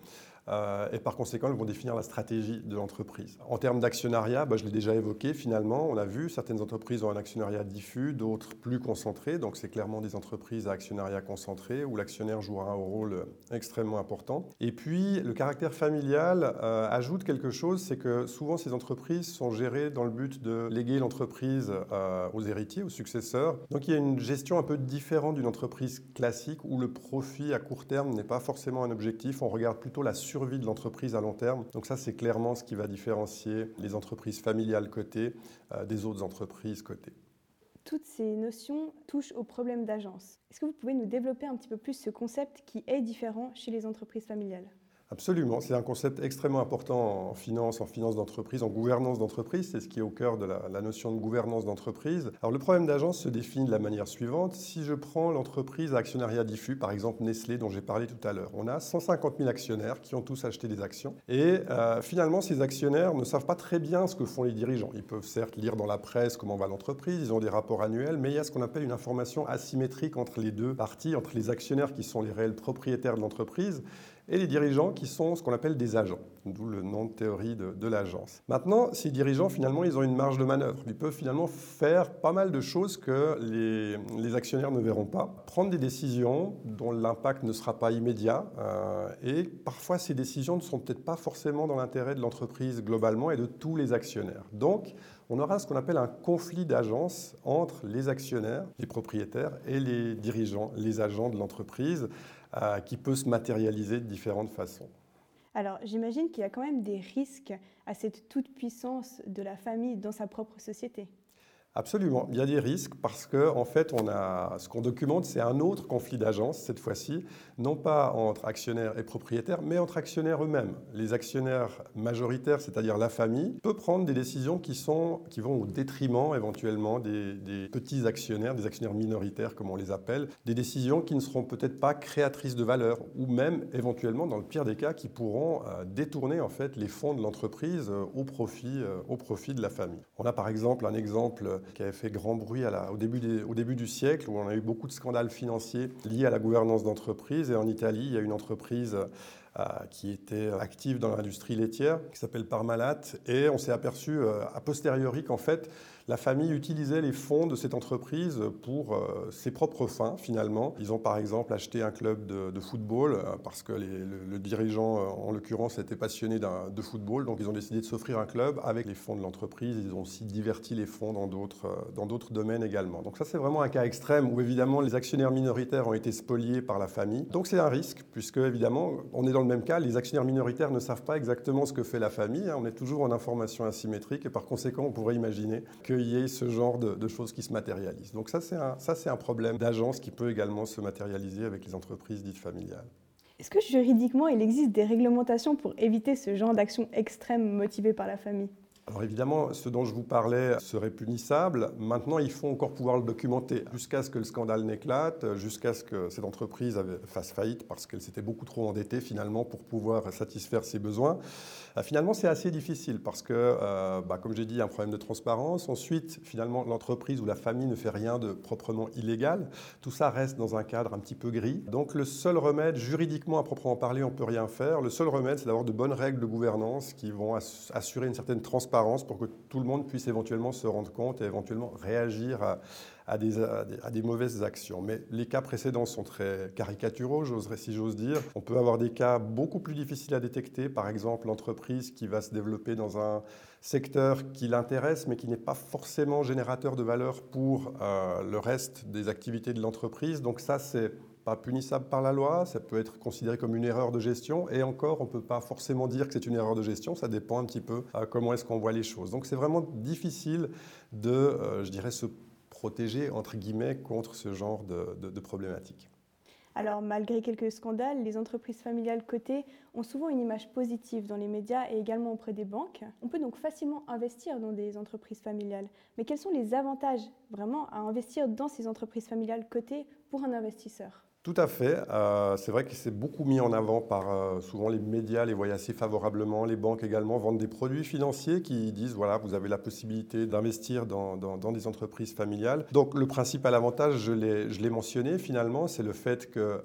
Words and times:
et 0.47 0.99
par 0.99 1.15
conséquent, 1.15 1.47
elles 1.47 1.57
vont 1.57 1.65
définir 1.65 1.95
la 1.95 2.01
stratégie 2.01 2.61
de 2.63 2.75
l'entreprise. 2.75 3.37
En 3.47 3.57
termes 3.57 3.79
d'actionnariat, 3.79 4.45
bah, 4.45 4.57
je 4.57 4.65
l'ai 4.65 4.71
déjà 4.71 4.95
évoqué, 4.95 5.33
finalement, 5.33 5.87
on 5.87 5.97
a 5.97 6.05
vu, 6.05 6.29
certaines 6.29 6.61
entreprises 6.61 7.03
ont 7.03 7.11
un 7.11 7.15
actionnariat 7.17 7.63
diffus, 7.63 8.13
d'autres 8.13 8.55
plus 8.55 8.79
concentré, 8.79 9.37
donc 9.37 9.57
c'est 9.57 9.69
clairement 9.69 10.01
des 10.01 10.15
entreprises 10.15 10.67
à 10.67 10.71
actionnariat 10.71 11.21
concentré, 11.21 11.85
où 11.85 11.95
l'actionnaire 11.95 12.41
jouera 12.41 12.71
un 12.71 12.75
rôle 12.75 13.25
extrêmement 13.51 13.99
important. 13.99 14.49
Et 14.59 14.71
puis, 14.71 15.19
le 15.19 15.33
caractère 15.33 15.73
familial 15.73 16.55
euh, 16.63 16.87
ajoute 16.89 17.23
quelque 17.23 17.51
chose, 17.51 17.83
c'est 17.83 17.97
que 17.97 18.25
souvent 18.25 18.57
ces 18.57 18.73
entreprises 18.73 19.31
sont 19.31 19.51
gérées 19.51 19.89
dans 19.89 20.03
le 20.03 20.09
but 20.09 20.41
de 20.41 20.67
léguer 20.71 20.99
l'entreprise 20.99 21.71
euh, 21.91 22.29
aux 22.33 22.41
héritiers, 22.41 22.83
aux 22.83 22.89
successeurs. 22.89 23.59
Donc 23.69 23.87
il 23.87 23.91
y 23.91 23.93
a 23.93 23.97
une 23.97 24.19
gestion 24.19 24.57
un 24.57 24.63
peu 24.63 24.77
différente 24.77 25.35
d'une 25.35 25.47
entreprise 25.47 26.03
classique, 26.13 26.59
où 26.63 26.79
le 26.79 26.91
profit 26.91 27.53
à 27.53 27.59
court 27.59 27.85
terme 27.85 28.13
n'est 28.13 28.23
pas 28.23 28.39
forcément 28.39 28.83
un 28.83 28.91
objectif, 28.91 29.41
on 29.41 29.49
regarde 29.49 29.77
plutôt 29.77 30.03
la 30.03 30.13
survie 30.39 30.59
de 30.59 30.65
l'entreprise 30.65 31.15
à 31.15 31.21
long 31.21 31.33
terme. 31.33 31.65
Donc 31.73 31.85
ça, 31.85 31.97
c'est 31.97 32.15
clairement 32.15 32.55
ce 32.55 32.63
qui 32.63 32.75
va 32.75 32.87
différencier 32.87 33.73
les 33.77 33.93
entreprises 33.93 34.39
familiales 34.39 34.89
cotées 34.89 35.33
euh, 35.73 35.85
des 35.85 36.05
autres 36.05 36.23
entreprises 36.23 36.81
cotées. 36.81 37.13
toutes 37.83 38.05
ces 38.05 38.35
notions 38.35 38.93
touchent 39.07 39.33
au 39.33 39.43
problème 39.43 39.83
d'agence. 39.83 40.39
Est-ce 40.51 40.59
que 40.59 40.65
vous 40.65 40.77
pouvez 40.79 40.93
nous 40.93 41.07
développer 41.07 41.47
un 41.47 41.57
petit 41.57 41.67
peu 41.67 41.77
plus 41.77 41.99
ce 41.99 42.11
concept 42.11 42.61
qui 42.65 42.83
est 42.87 43.01
différent 43.01 43.51
chez 43.55 43.71
les 43.71 43.85
entreprises 43.85 44.25
familiales? 44.25 44.69
Absolument, 45.11 45.59
c'est 45.59 45.73
un 45.73 45.81
concept 45.81 46.19
extrêmement 46.19 46.59
important 46.59 47.31
en 47.31 47.33
finance, 47.33 47.81
en 47.81 47.87
finance 47.87 48.15
d'entreprise, 48.15 48.61
en 48.61 48.67
gouvernance 48.67 49.17
d'entreprise, 49.17 49.71
c'est 49.71 49.79
ce 49.79 49.87
qui 49.87 49.97
est 49.97 50.03
au 50.03 50.11
cœur 50.11 50.37
de 50.37 50.45
la, 50.45 50.81
notion 50.83 51.11
de 51.11 51.19
gouvernance 51.19 51.65
d'entreprise. 51.65 52.29
Alors 52.43 52.51
le 52.51 52.59
problème 52.59 52.85
d'agence 52.85 53.17
se 53.17 53.27
définit 53.27 53.65
de 53.65 53.71
la 53.71 53.79
manière 53.79 54.07
suivante. 54.07 54.53
Si 54.53 54.83
je 54.83 54.93
prends 54.93 55.31
l'entreprise 55.31 55.95
à 55.95 55.97
actionnariat 55.97 56.43
diffus, 56.43 56.75
par 56.75 56.91
exemple 56.91 57.23
Nestlé 57.23 57.57
dont 57.57 57.69
j'ai 57.69 57.81
parlé 57.81 58.05
tout 58.05 58.27
à 58.27 58.33
l'heure, 58.33 58.51
on 58.53 58.67
a 58.67 58.79
150 58.79 59.39
000 59.39 59.49
actionnaires 59.49 59.99
qui 59.99 60.13
ont 60.13 60.21
tous 60.21 60.45
acheté 60.45 60.67
des 60.67 60.79
actions 60.79 61.15
et 61.27 61.57
euh, 61.71 62.03
finalement 62.03 62.41
ces 62.41 62.61
actionnaires 62.61 63.15
ne 63.15 63.23
savent 63.23 63.47
pas 63.47 63.55
très 63.55 63.79
bien 63.79 64.05
ce 64.05 64.15
que 64.15 64.25
font 64.25 64.43
les 64.43 64.53
dirigeants. 64.53 64.91
Ils 64.93 65.03
peuvent 65.03 65.25
certes 65.25 65.55
lire 65.55 65.75
dans 65.75 65.87
la 65.87 65.97
presse 65.97 66.37
comment 66.37 66.55
va 66.55 66.67
l'entreprise, 66.67 67.19
ils 67.19 67.33
ont 67.33 67.39
des 67.39 67.49
rapports 67.49 67.81
annuels, 67.81 68.17
mais 68.17 68.29
il 68.29 68.35
y 68.35 68.39
a 68.39 68.43
ce 68.43 68.51
qu'on 68.51 68.61
appelle 68.61 68.83
une 68.83 68.91
information 68.91 69.47
asymétrique 69.47 70.17
entre 70.17 70.39
les 70.39 70.51
deux 70.51 70.75
parties, 70.75 71.15
entre 71.15 71.31
les 71.33 71.49
actionnaires 71.49 71.93
qui 71.93 72.03
sont 72.03 72.21
les 72.21 72.31
réels 72.31 72.55
propriétaires 72.55 73.15
de 73.15 73.21
l'entreprise 73.21 73.81
et 74.29 74.37
les 74.37 74.47
dirigeants 74.47 74.91
qui 74.91 75.07
sont 75.07 75.35
ce 75.35 75.43
qu'on 75.43 75.53
appelle 75.53 75.77
des 75.77 75.95
agents, 75.95 76.19
d'où 76.45 76.65
le 76.67 76.81
nom 76.81 77.05
de 77.05 77.11
théorie 77.11 77.55
de, 77.55 77.87
l'agence. 77.87 78.43
Maintenant, 78.47 78.89
ces 78.93 79.09
dirigeants, 79.09 79.49
finalement, 79.49 79.83
ils 79.83 79.97
ont 79.97 80.03
une 80.03 80.15
marge 80.15 80.37
de 80.37 80.43
manœuvre. 80.43 80.83
Ils 80.85 80.95
peuvent 80.95 81.13
finalement 81.13 81.47
faire 81.47 82.11
pas 82.11 82.31
mal 82.31 82.51
de 82.51 82.61
choses 82.61 82.97
que 82.97 83.37
les, 83.41 84.35
actionnaires 84.35 84.69
ne 84.71 84.79
verront 84.79 85.05
pas. 85.05 85.43
Prendre 85.47 85.71
des 85.71 85.79
décisions 85.79 86.53
dont 86.65 86.91
l'impact 86.91 87.41
ne 87.43 87.51
sera 87.51 87.79
pas 87.79 87.91
immédiat. 87.91 88.45
Euh, 88.59 89.09
et 89.23 89.43
parfois, 89.43 89.97
ces 89.97 90.13
décisions 90.13 90.55
ne 90.55 90.61
sont 90.61 90.77
peut-être 90.77 91.03
pas 91.03 91.15
forcément 91.15 91.65
dans 91.65 91.75
l'intérêt 91.75 92.13
de 92.13 92.21
l'entreprise 92.21 92.83
globalement 92.83 93.31
et 93.31 93.37
de 93.37 93.47
tous 93.47 93.75
les 93.75 93.91
actionnaires. 93.91 94.43
Donc, 94.53 94.93
on 95.31 95.39
aura 95.39 95.59
ce 95.59 95.67
qu'on 95.67 95.75
appelle 95.75 95.97
un 95.97 96.07
conflit 96.07 96.65
d'agence 96.65 97.35
entre 97.43 97.85
les 97.85 98.09
actionnaires, 98.09 98.65
les 98.79 98.87
propriétaires 98.87 99.51
et 99.67 99.79
les 99.79 100.15
dirigeants, 100.15 100.71
les 100.75 101.01
agents 101.01 101.29
de 101.29 101.37
l'entreprise. 101.37 102.09
Euh, 102.57 102.79
qui 102.79 102.97
peut 102.97 103.15
se 103.15 103.29
matérialiser 103.29 103.99
de 103.99 104.05
différentes 104.05 104.49
façons. 104.49 104.89
Alors 105.53 105.77
j'imagine 105.83 106.31
qu'il 106.31 106.41
y 106.41 106.43
a 106.43 106.49
quand 106.49 106.63
même 106.63 106.81
des 106.81 106.97
risques 106.97 107.53
à 107.85 107.93
cette 107.93 108.27
toute-puissance 108.27 109.21
de 109.27 109.43
la 109.43 109.55
famille 109.55 109.97
dans 109.97 110.11
sa 110.11 110.25
propre 110.25 110.59
société. 110.59 111.07
Absolument, 111.75 112.27
il 112.31 112.37
y 112.37 112.41
a 112.41 112.47
des 112.47 112.59
risques 112.59 112.95
parce 112.95 113.27
que 113.27 113.47
en 113.47 113.63
fait, 113.63 113.91
ce 113.91 114.67
qu'on 114.67 114.81
documente, 114.81 115.25
c'est 115.25 115.39
un 115.39 115.59
autre 115.59 115.87
conflit 115.87 116.17
d'agence 116.17 116.57
cette 116.57 116.79
fois-ci, 116.79 117.23
non 117.59 117.75
pas 117.75 118.11
entre 118.11 118.45
actionnaires 118.45 118.97
et 118.97 119.03
propriétaires, 119.03 119.61
mais 119.61 119.77
entre 119.77 119.97
actionnaires 119.97 120.43
eux-mêmes. 120.43 120.73
Les 120.95 121.13
actionnaires 121.13 121.83
majoritaires, 121.95 122.59
c'est-à-dire 122.59 122.97
la 122.97 123.07
famille, 123.07 123.59
peut 123.61 123.75
prendre 123.75 124.03
des 124.05 124.15
décisions 124.15 124.57
qui 124.57 124.73
sont 124.73 125.21
qui 125.29 125.41
vont 125.41 125.61
au 125.61 125.67
détriment 125.67 126.33
éventuellement 126.35 126.99
des, 126.99 127.69
petits 127.71 128.07
actionnaires, 128.07 128.55
des 128.55 128.65
actionnaires 128.65 128.95
minoritaires 128.95 129.53
comme 129.53 129.69
on 129.69 129.75
les 129.75 129.91
appelle, 129.91 130.27
des 130.45 130.55
décisions 130.55 131.01
qui 131.01 131.13
ne 131.13 131.19
seront 131.19 131.43
peut-être 131.43 131.79
pas 131.79 131.93
créatrices 131.93 132.55
de 132.55 132.63
valeur 132.63 132.97
ou 133.15 133.27
même 133.27 133.67
éventuellement 133.73 134.25
dans 134.25 134.37
le 134.37 134.43
pire 134.43 134.65
des 134.65 134.75
cas 134.75 134.93
qui 134.93 135.07
pourront 135.07 135.61
euh, 135.67 135.85
détourner 135.85 136.41
en 136.41 136.49
fait 136.49 136.75
les 136.77 136.87
fonds 136.87 137.13
de 137.13 137.21
l'entreprise 137.21 137.89
euh, 137.91 138.05
au 138.15 138.25
euh, 138.65 139.01
au 139.07 139.17
profit 139.17 139.53
de 139.53 139.61
la 139.61 139.69
famille. 139.69 140.01
On 140.17 140.25
a 140.25 140.33
par 140.33 140.47
exemple 140.47 140.85
un 140.87 140.93
exemple 140.93 141.58
qui 141.73 141.83
avait 141.83 141.91
fait 141.91 142.09
grand 142.09 142.35
bruit 142.35 142.63
au, 142.91 142.97
début 142.97 143.43
au, 143.43 143.55
début 143.55 143.75
du 143.75 143.87
siècle, 143.87 144.29
où 144.29 144.37
on 144.37 144.47
a 144.47 144.55
eu 144.55 144.61
beaucoup 144.61 144.87
de 144.87 144.91
scandales 144.91 145.29
financiers 145.29 145.89
liés 146.05 146.25
à 146.25 146.29
la 146.29 146.39
gouvernance 146.39 146.83
d'entreprise. 146.83 147.51
Et 147.51 147.55
en 147.55 147.67
Italie, 147.67 148.05
il 148.05 148.13
y 148.13 148.17
a 148.17 148.21
une 148.21 148.33
entreprise 148.33 148.97
euh, 149.59 149.63
qui 149.89 150.11
était 150.11 150.51
active 150.59 150.99
dans 150.99 151.15
l'industrie 151.15 151.55
laitière, 151.55 151.99
qui 152.11 152.19
s'appelle 152.19 152.45
Parmalat. 152.45 153.01
Et 153.27 153.49
on 153.49 153.57
s'est 153.57 153.71
aperçu 153.71 154.11
euh, 154.11 154.43
a 154.53 154.61
posteriori 154.61 155.23
qu'en 155.23 155.37
fait, 155.37 155.69
la 156.09 156.17
famille 156.17 156.51
utilisait 156.51 157.01
les 157.01 157.11
fonds 157.11 157.45
de 157.45 157.55
cette 157.55 157.75
entreprise 157.75 158.41
pour 158.63 158.95
euh, 158.95 159.29
ses 159.29 159.51
propres 159.51 159.85
fins, 159.85 160.15
finalement. 160.17 160.73
Ils 160.79 160.91
ont 160.91 160.97
par 160.97 161.17
exemple 161.17 161.53
acheté 161.53 161.83
un 161.83 161.91
club 161.91 162.25
de, 162.25 162.59
football 162.59 163.13
euh, 163.13 163.35
parce 163.43 163.61
que 163.61 163.73
le, 163.73 164.39
dirigeant, 164.39 164.97
euh, 164.97 165.27
en 165.27 165.31
l'occurrence, 165.31 165.77
était 165.77 165.95
passionné 165.95 166.39
de 166.39 166.81
football. 166.81 167.27
Donc 167.27 167.37
ils 167.39 167.47
ont 167.47 167.53
décidé 167.53 167.79
de 167.79 167.85
s'offrir 167.85 168.17
un 168.17 168.25
club 168.25 168.59
avec 168.63 168.87
les 168.87 168.95
fonds 168.95 169.15
de 169.15 169.21
l'entreprise. 169.21 169.77
Ils 169.85 169.93
ont 169.93 170.01
aussi 170.01 170.23
diverti 170.23 170.73
les 170.73 170.87
fonds 170.87 171.13
dans 171.13 171.27
d'autres 171.27 172.33
domaines 172.33 172.63
également. 172.63 173.03
Donc 173.03 173.15
ça, 173.15 173.23
c'est 173.23 173.37
vraiment 173.37 173.61
un 173.61 173.69
cas 173.69 173.83
extrême 173.83 174.33
où 174.33 174.41
évidemment 174.41 174.81
les 174.81 174.95
actionnaires 174.95 175.31
minoritaires 175.31 175.87
ont 175.87 175.93
été 175.93 176.11
spoliés 176.11 176.63
par 176.63 176.79
la 176.79 176.87
famille. 176.87 177.25
Donc 177.25 177.45
c'est 177.45 177.59
un 177.59 177.69
risque 177.69 178.03
puisque 178.11 178.37
évidemment, 178.37 178.93
on 179.13 179.27
est 179.27 179.31
dans 179.31 179.41
le 179.41 179.47
même 179.47 179.63
cas. 179.63 179.77
Les 179.77 179.95
actionnaires 179.95 180.25
minoritaires 180.25 180.71
ne 180.71 180.79
savent 180.79 181.03
pas 181.03 181.17
exactement 181.17 181.67
ce 181.67 181.73
que 181.73 181.83
fait 181.83 181.99
la 181.99 182.09
famille. 182.09 182.49
Hein. 182.49 182.55
On 182.57 182.65
est 182.65 182.71
toujours 182.71 183.01
en 183.01 183.11
information 183.11 183.65
asymétrique 183.65 184.25
et 184.25 184.31
par 184.31 184.45
conséquent, 184.45 184.85
on 184.85 184.91
pourrait 184.91 185.13
imaginer 185.13 185.61
que 185.83 185.98
qu'il 185.99 186.13
y 186.13 186.17
ait 186.17 186.27
ce 186.27 186.49
genre 186.49 186.77
de, 186.77 187.07
choses 187.07 187.33
qui 187.33 187.41
se 187.41 187.51
matérialisent. 187.51 188.13
Donc 188.13 188.29
ça, 188.29 188.39
c'est 188.41 188.55
un, 188.55 188.77
ça, 188.79 188.95
c'est 188.95 189.09
un 189.09 189.17
problème 189.17 189.57
d'agence 189.57 189.99
qui 189.99 190.11
peut 190.11 190.29
également 190.29 190.65
se 190.65 190.79
matérialiser 190.81 191.45
avec 191.45 191.65
les 191.65 191.75
entreprises 191.75 192.23
dites 192.23 192.37
familiales. 192.37 192.87
Est-ce 193.39 193.49
que 193.49 193.59
juridiquement, 193.61 194.27
il 194.27 194.41
existe 194.41 194.71
des 194.71 194.83
réglementations 194.83 195.55
pour 195.55 195.73
éviter 195.77 196.15
ce 196.15 196.35
genre 196.35 196.53
d'action 196.53 196.89
extrême 196.93 197.51
motivée 197.51 197.93
par 197.93 198.07
la 198.07 198.17
famille? 198.17 198.49
Alors 198.89 199.03
évidemment, 199.03 199.53
ce 199.53 199.69
dont 199.69 199.85
je 199.85 199.93
vous 199.93 200.01
parlais 200.01 200.57
serait 200.59 200.89
punissable. 200.89 201.69
Maintenant, 201.77 202.17
il 202.17 202.31
faut 202.31 202.47
encore 202.47 202.73
pouvoir 202.73 202.97
le 202.97 203.03
documenter 203.03 203.63
jusqu'à 203.71 204.01
ce 204.01 204.09
que 204.09 204.17
le 204.17 204.23
scandale 204.23 204.63
n'éclate, 204.63 205.35
jusqu'à 205.35 205.75
ce 205.75 205.83
que 205.83 206.09
cette 206.09 206.25
entreprise 206.25 206.81
fasse 207.05 207.31
faillite 207.31 207.67
parce 207.67 207.85
qu'elle 207.85 208.01
s'était 208.01 208.23
beaucoup 208.23 208.45
trop 208.45 208.67
endettée 208.67 208.99
finalement 208.99 209.45
pour 209.45 209.59
pouvoir 209.59 210.11
satisfaire 210.11 210.63
ses 210.63 210.79
besoins. 210.79 211.19
Euh, 211.77 211.83
finalement, 211.83 212.13
c'est 212.13 212.27
assez 212.27 212.51
difficile 212.51 212.99
parce 212.99 213.21
que, 213.21 213.33
euh, 213.33 214.01
bah, 214.01 214.17
comme 214.17 214.35
j'ai 214.35 214.45
dit, 214.45 214.55
il 214.55 214.57
y 214.57 214.61
a 214.61 214.65
un 214.65 214.67
problème 214.67 214.91
de 214.91 214.97
transparence. 214.97 215.69
Ensuite, 215.69 216.19
finalement, 216.23 216.63
l'entreprise 216.63 217.21
ou 217.21 217.25
la 217.25 217.35
famille 217.35 217.67
ne 217.67 217.75
fait 217.75 217.89
rien 217.89 218.19
de 218.19 218.33
proprement 218.33 218.89
illégal. 218.95 219.49
Tout 219.81 219.91
ça 219.91 220.09
reste 220.09 220.37
dans 220.37 220.55
un 220.55 220.63
cadre 220.63 220.93
un 220.93 220.99
petit 220.99 221.15
peu 221.15 221.29
gris. 221.31 221.63
Donc 221.67 221.93
le 221.93 222.05
seul 222.05 222.37
remède, 222.37 222.75
juridiquement 222.75 223.39
à 223.39 223.43
proprement 223.43 223.75
parler, 223.75 224.03
on 224.03 224.09
ne 224.09 224.15
peut 224.15 224.23
rien 224.23 224.47
faire. 224.47 224.81
Le 224.81 224.89
seul 224.89 225.07
remède, 225.07 225.39
c'est 225.39 225.45
d'avoir 225.45 225.65
de 225.65 225.71
bonnes 225.71 225.93
règles 225.93 226.19
de 226.19 226.25
gouvernance 226.25 226.93
qui 226.93 227.11
vont 227.11 227.35
assurer 227.73 228.07
une 228.07 228.13
certaine 228.13 228.41
transparence 228.41 229.05
pour 229.05 229.17
que 229.17 229.25
tout 229.25 229.59
le 229.59 229.65
monde 229.65 229.87
puisse 229.87 230.07
éventuellement 230.07 230.51
se 230.51 230.67
rendre 230.67 230.91
compte 230.91 231.21
et 231.21 231.25
éventuellement 231.25 231.71
réagir 231.81 232.41
à, 232.43 232.59
des, 233.17 234.01
mauvaises 234.01 234.43
actions. 234.43 234.81
Mais 234.81 235.01
les 235.09 235.25
cas 235.25 235.41
précédents 235.41 235.85
sont 235.85 236.03
très 236.03 236.51
caricaturaux, 236.55 237.25
si 237.55 237.73
j'ose 237.73 237.95
dire. 237.95 238.21
On 238.35 238.41
peut 238.41 238.57
avoir 238.57 238.77
des 238.77 238.91
cas 238.91 239.19
beaucoup 239.19 239.59
plus 239.59 239.75
difficiles 239.75 240.13
à 240.13 240.19
détecter, 240.19 240.69
par 240.69 240.87
exemple 240.87 241.27
l'entreprise 241.27 241.91
qui 241.91 242.07
va 242.07 242.21
se 242.21 242.33
développer 242.33 242.75
dans 242.75 242.97
un 242.97 243.23
secteur 243.61 244.31
qui 244.31 244.47
l'intéresse 244.47 245.07
mais 245.07 245.17
qui 245.17 245.27
n'est 245.27 245.37
pas 245.37 245.53
forcément 245.53 246.23
générateur 246.23 246.75
de 246.75 246.83
valeur 246.83 247.21
pour 247.23 247.73
euh, 247.81 248.23
le 248.23 248.39
reste 248.39 248.85
des 248.87 249.09
activités 249.09 249.53
de 249.53 249.61
l'entreprise. 249.61 250.21
Donc 250.21 250.39
ça, 250.39 250.59
c'est 250.59 250.93
pas 251.23 251.35
punissable 251.35 251.85
par 251.89 252.01
la 252.01 252.13
loi, 252.13 252.45
ça 252.45 252.59
peut 252.59 252.79
être 252.79 252.97
considéré 252.97 253.37
comme 253.37 253.55
une 253.55 253.65
erreur 253.65 253.91
de 253.91 253.99
gestion, 253.99 254.49
et 254.49 254.63
encore, 254.63 255.01
on 255.01 255.03
ne 255.03 255.09
peut 255.09 255.21
pas 255.21 255.41
forcément 255.41 255.87
dire 255.87 256.07
que 256.07 256.13
c'est 256.13 256.25
une 256.25 256.35
erreur 256.35 256.55
de 256.55 256.61
gestion, 256.61 256.95
ça 256.95 257.07
dépend 257.07 257.39
un 257.39 257.45
petit 257.45 257.61
peu 257.61 257.83
à 257.93 258.05
comment 258.05 258.33
est-ce 258.33 258.45
qu'on 258.45 258.57
voit 258.57 258.71
les 258.71 258.83
choses. 258.83 259.11
Donc 259.11 259.25
c'est 259.25 259.35
vraiment 259.35 259.61
difficile 259.61 260.49
de, 260.91 261.11
euh, 261.11 261.63
je 261.63 261.71
dirais, 261.71 261.91
se 261.91 262.05
protéger, 262.59 263.09
entre 263.09 263.37
guillemets, 263.37 263.77
contre 263.77 264.15
ce 264.15 264.33
genre 264.33 264.65
de, 264.65 264.97
de 265.01 265.19
problématiques. 265.21 265.89
Alors, 266.55 266.81
malgré 266.81 267.21
quelques 267.21 267.53
scandales, 267.53 268.03
les 268.03 268.17
entreprises 268.17 268.59
familiales 268.61 269.05
cotées 269.05 269.45
ont 269.73 269.83
souvent 269.83 270.09
une 270.09 270.19
image 270.19 270.51
positive 270.51 271.05
dans 271.05 271.15
les 271.15 271.29
médias 271.29 271.71
et 271.71 271.79
également 271.79 272.11
auprès 272.11 272.33
des 272.33 272.43
banques. 272.43 272.83
On 273.01 273.07
peut 273.07 273.19
donc 273.19 273.37
facilement 273.37 273.83
investir 273.87 274.41
dans 274.41 274.51
des 274.51 274.75
entreprises 274.75 275.21
familiales. 275.21 275.69
Mais 275.97 276.03
quels 276.03 276.17
sont 276.17 276.31
les 276.31 276.53
avantages 276.53 277.09
vraiment 277.31 277.69
à 277.69 277.77
investir 277.77 278.27
dans 278.27 278.49
ces 278.49 278.67
entreprises 278.67 279.07
familiales 279.07 279.47
cotées 279.47 279.85
pour 280.09 280.25
un 280.25 280.33
investisseur? 280.33 281.08
Tout 281.23 281.33
à 281.37 281.47
fait. 281.47 281.77
Euh, 281.89 282.37
c'est 282.37 282.51
vrai 282.51 282.63
que 282.65 282.73
c'est 282.73 282.97
beaucoup 282.97 283.25
mis 283.25 283.39
en 283.39 283.51
avant 283.51 283.81
par 283.81 284.11
euh, 284.11 284.39
souvent 284.41 284.69
les 284.69 284.79
médias, 284.79 285.25
les 285.25 285.33
voient 285.33 285.47
assez 285.47 285.73
favorablement, 285.73 286.45
les 286.45 286.55
banques 286.55 286.83
également 286.83 287.17
vendent 287.17 287.37
des 287.37 287.47
produits 287.47 287.83
financiers 287.83 288.41
qui 288.41 288.71
disent 288.71 288.93
voilà, 288.93 289.17
vous 289.17 289.33
avez 289.33 289.49
la 289.49 289.57
possibilité 289.57 290.25
d'investir 290.25 290.85
dans, 290.85 291.17
dans, 291.17 291.51
des 291.51 291.67
entreprises 291.67 292.13
familiales. 292.15 292.65
Donc 292.71 292.95
le 292.95 293.05
principal 293.05 293.53
avantage, 293.53 293.97
je 293.97 294.11
l'ai 294.13 294.69
mentionné 294.69 295.17
finalement, 295.17 295.67
c'est 295.67 295.83
le 295.83 295.93
fait 295.93 296.31
que 296.31 296.63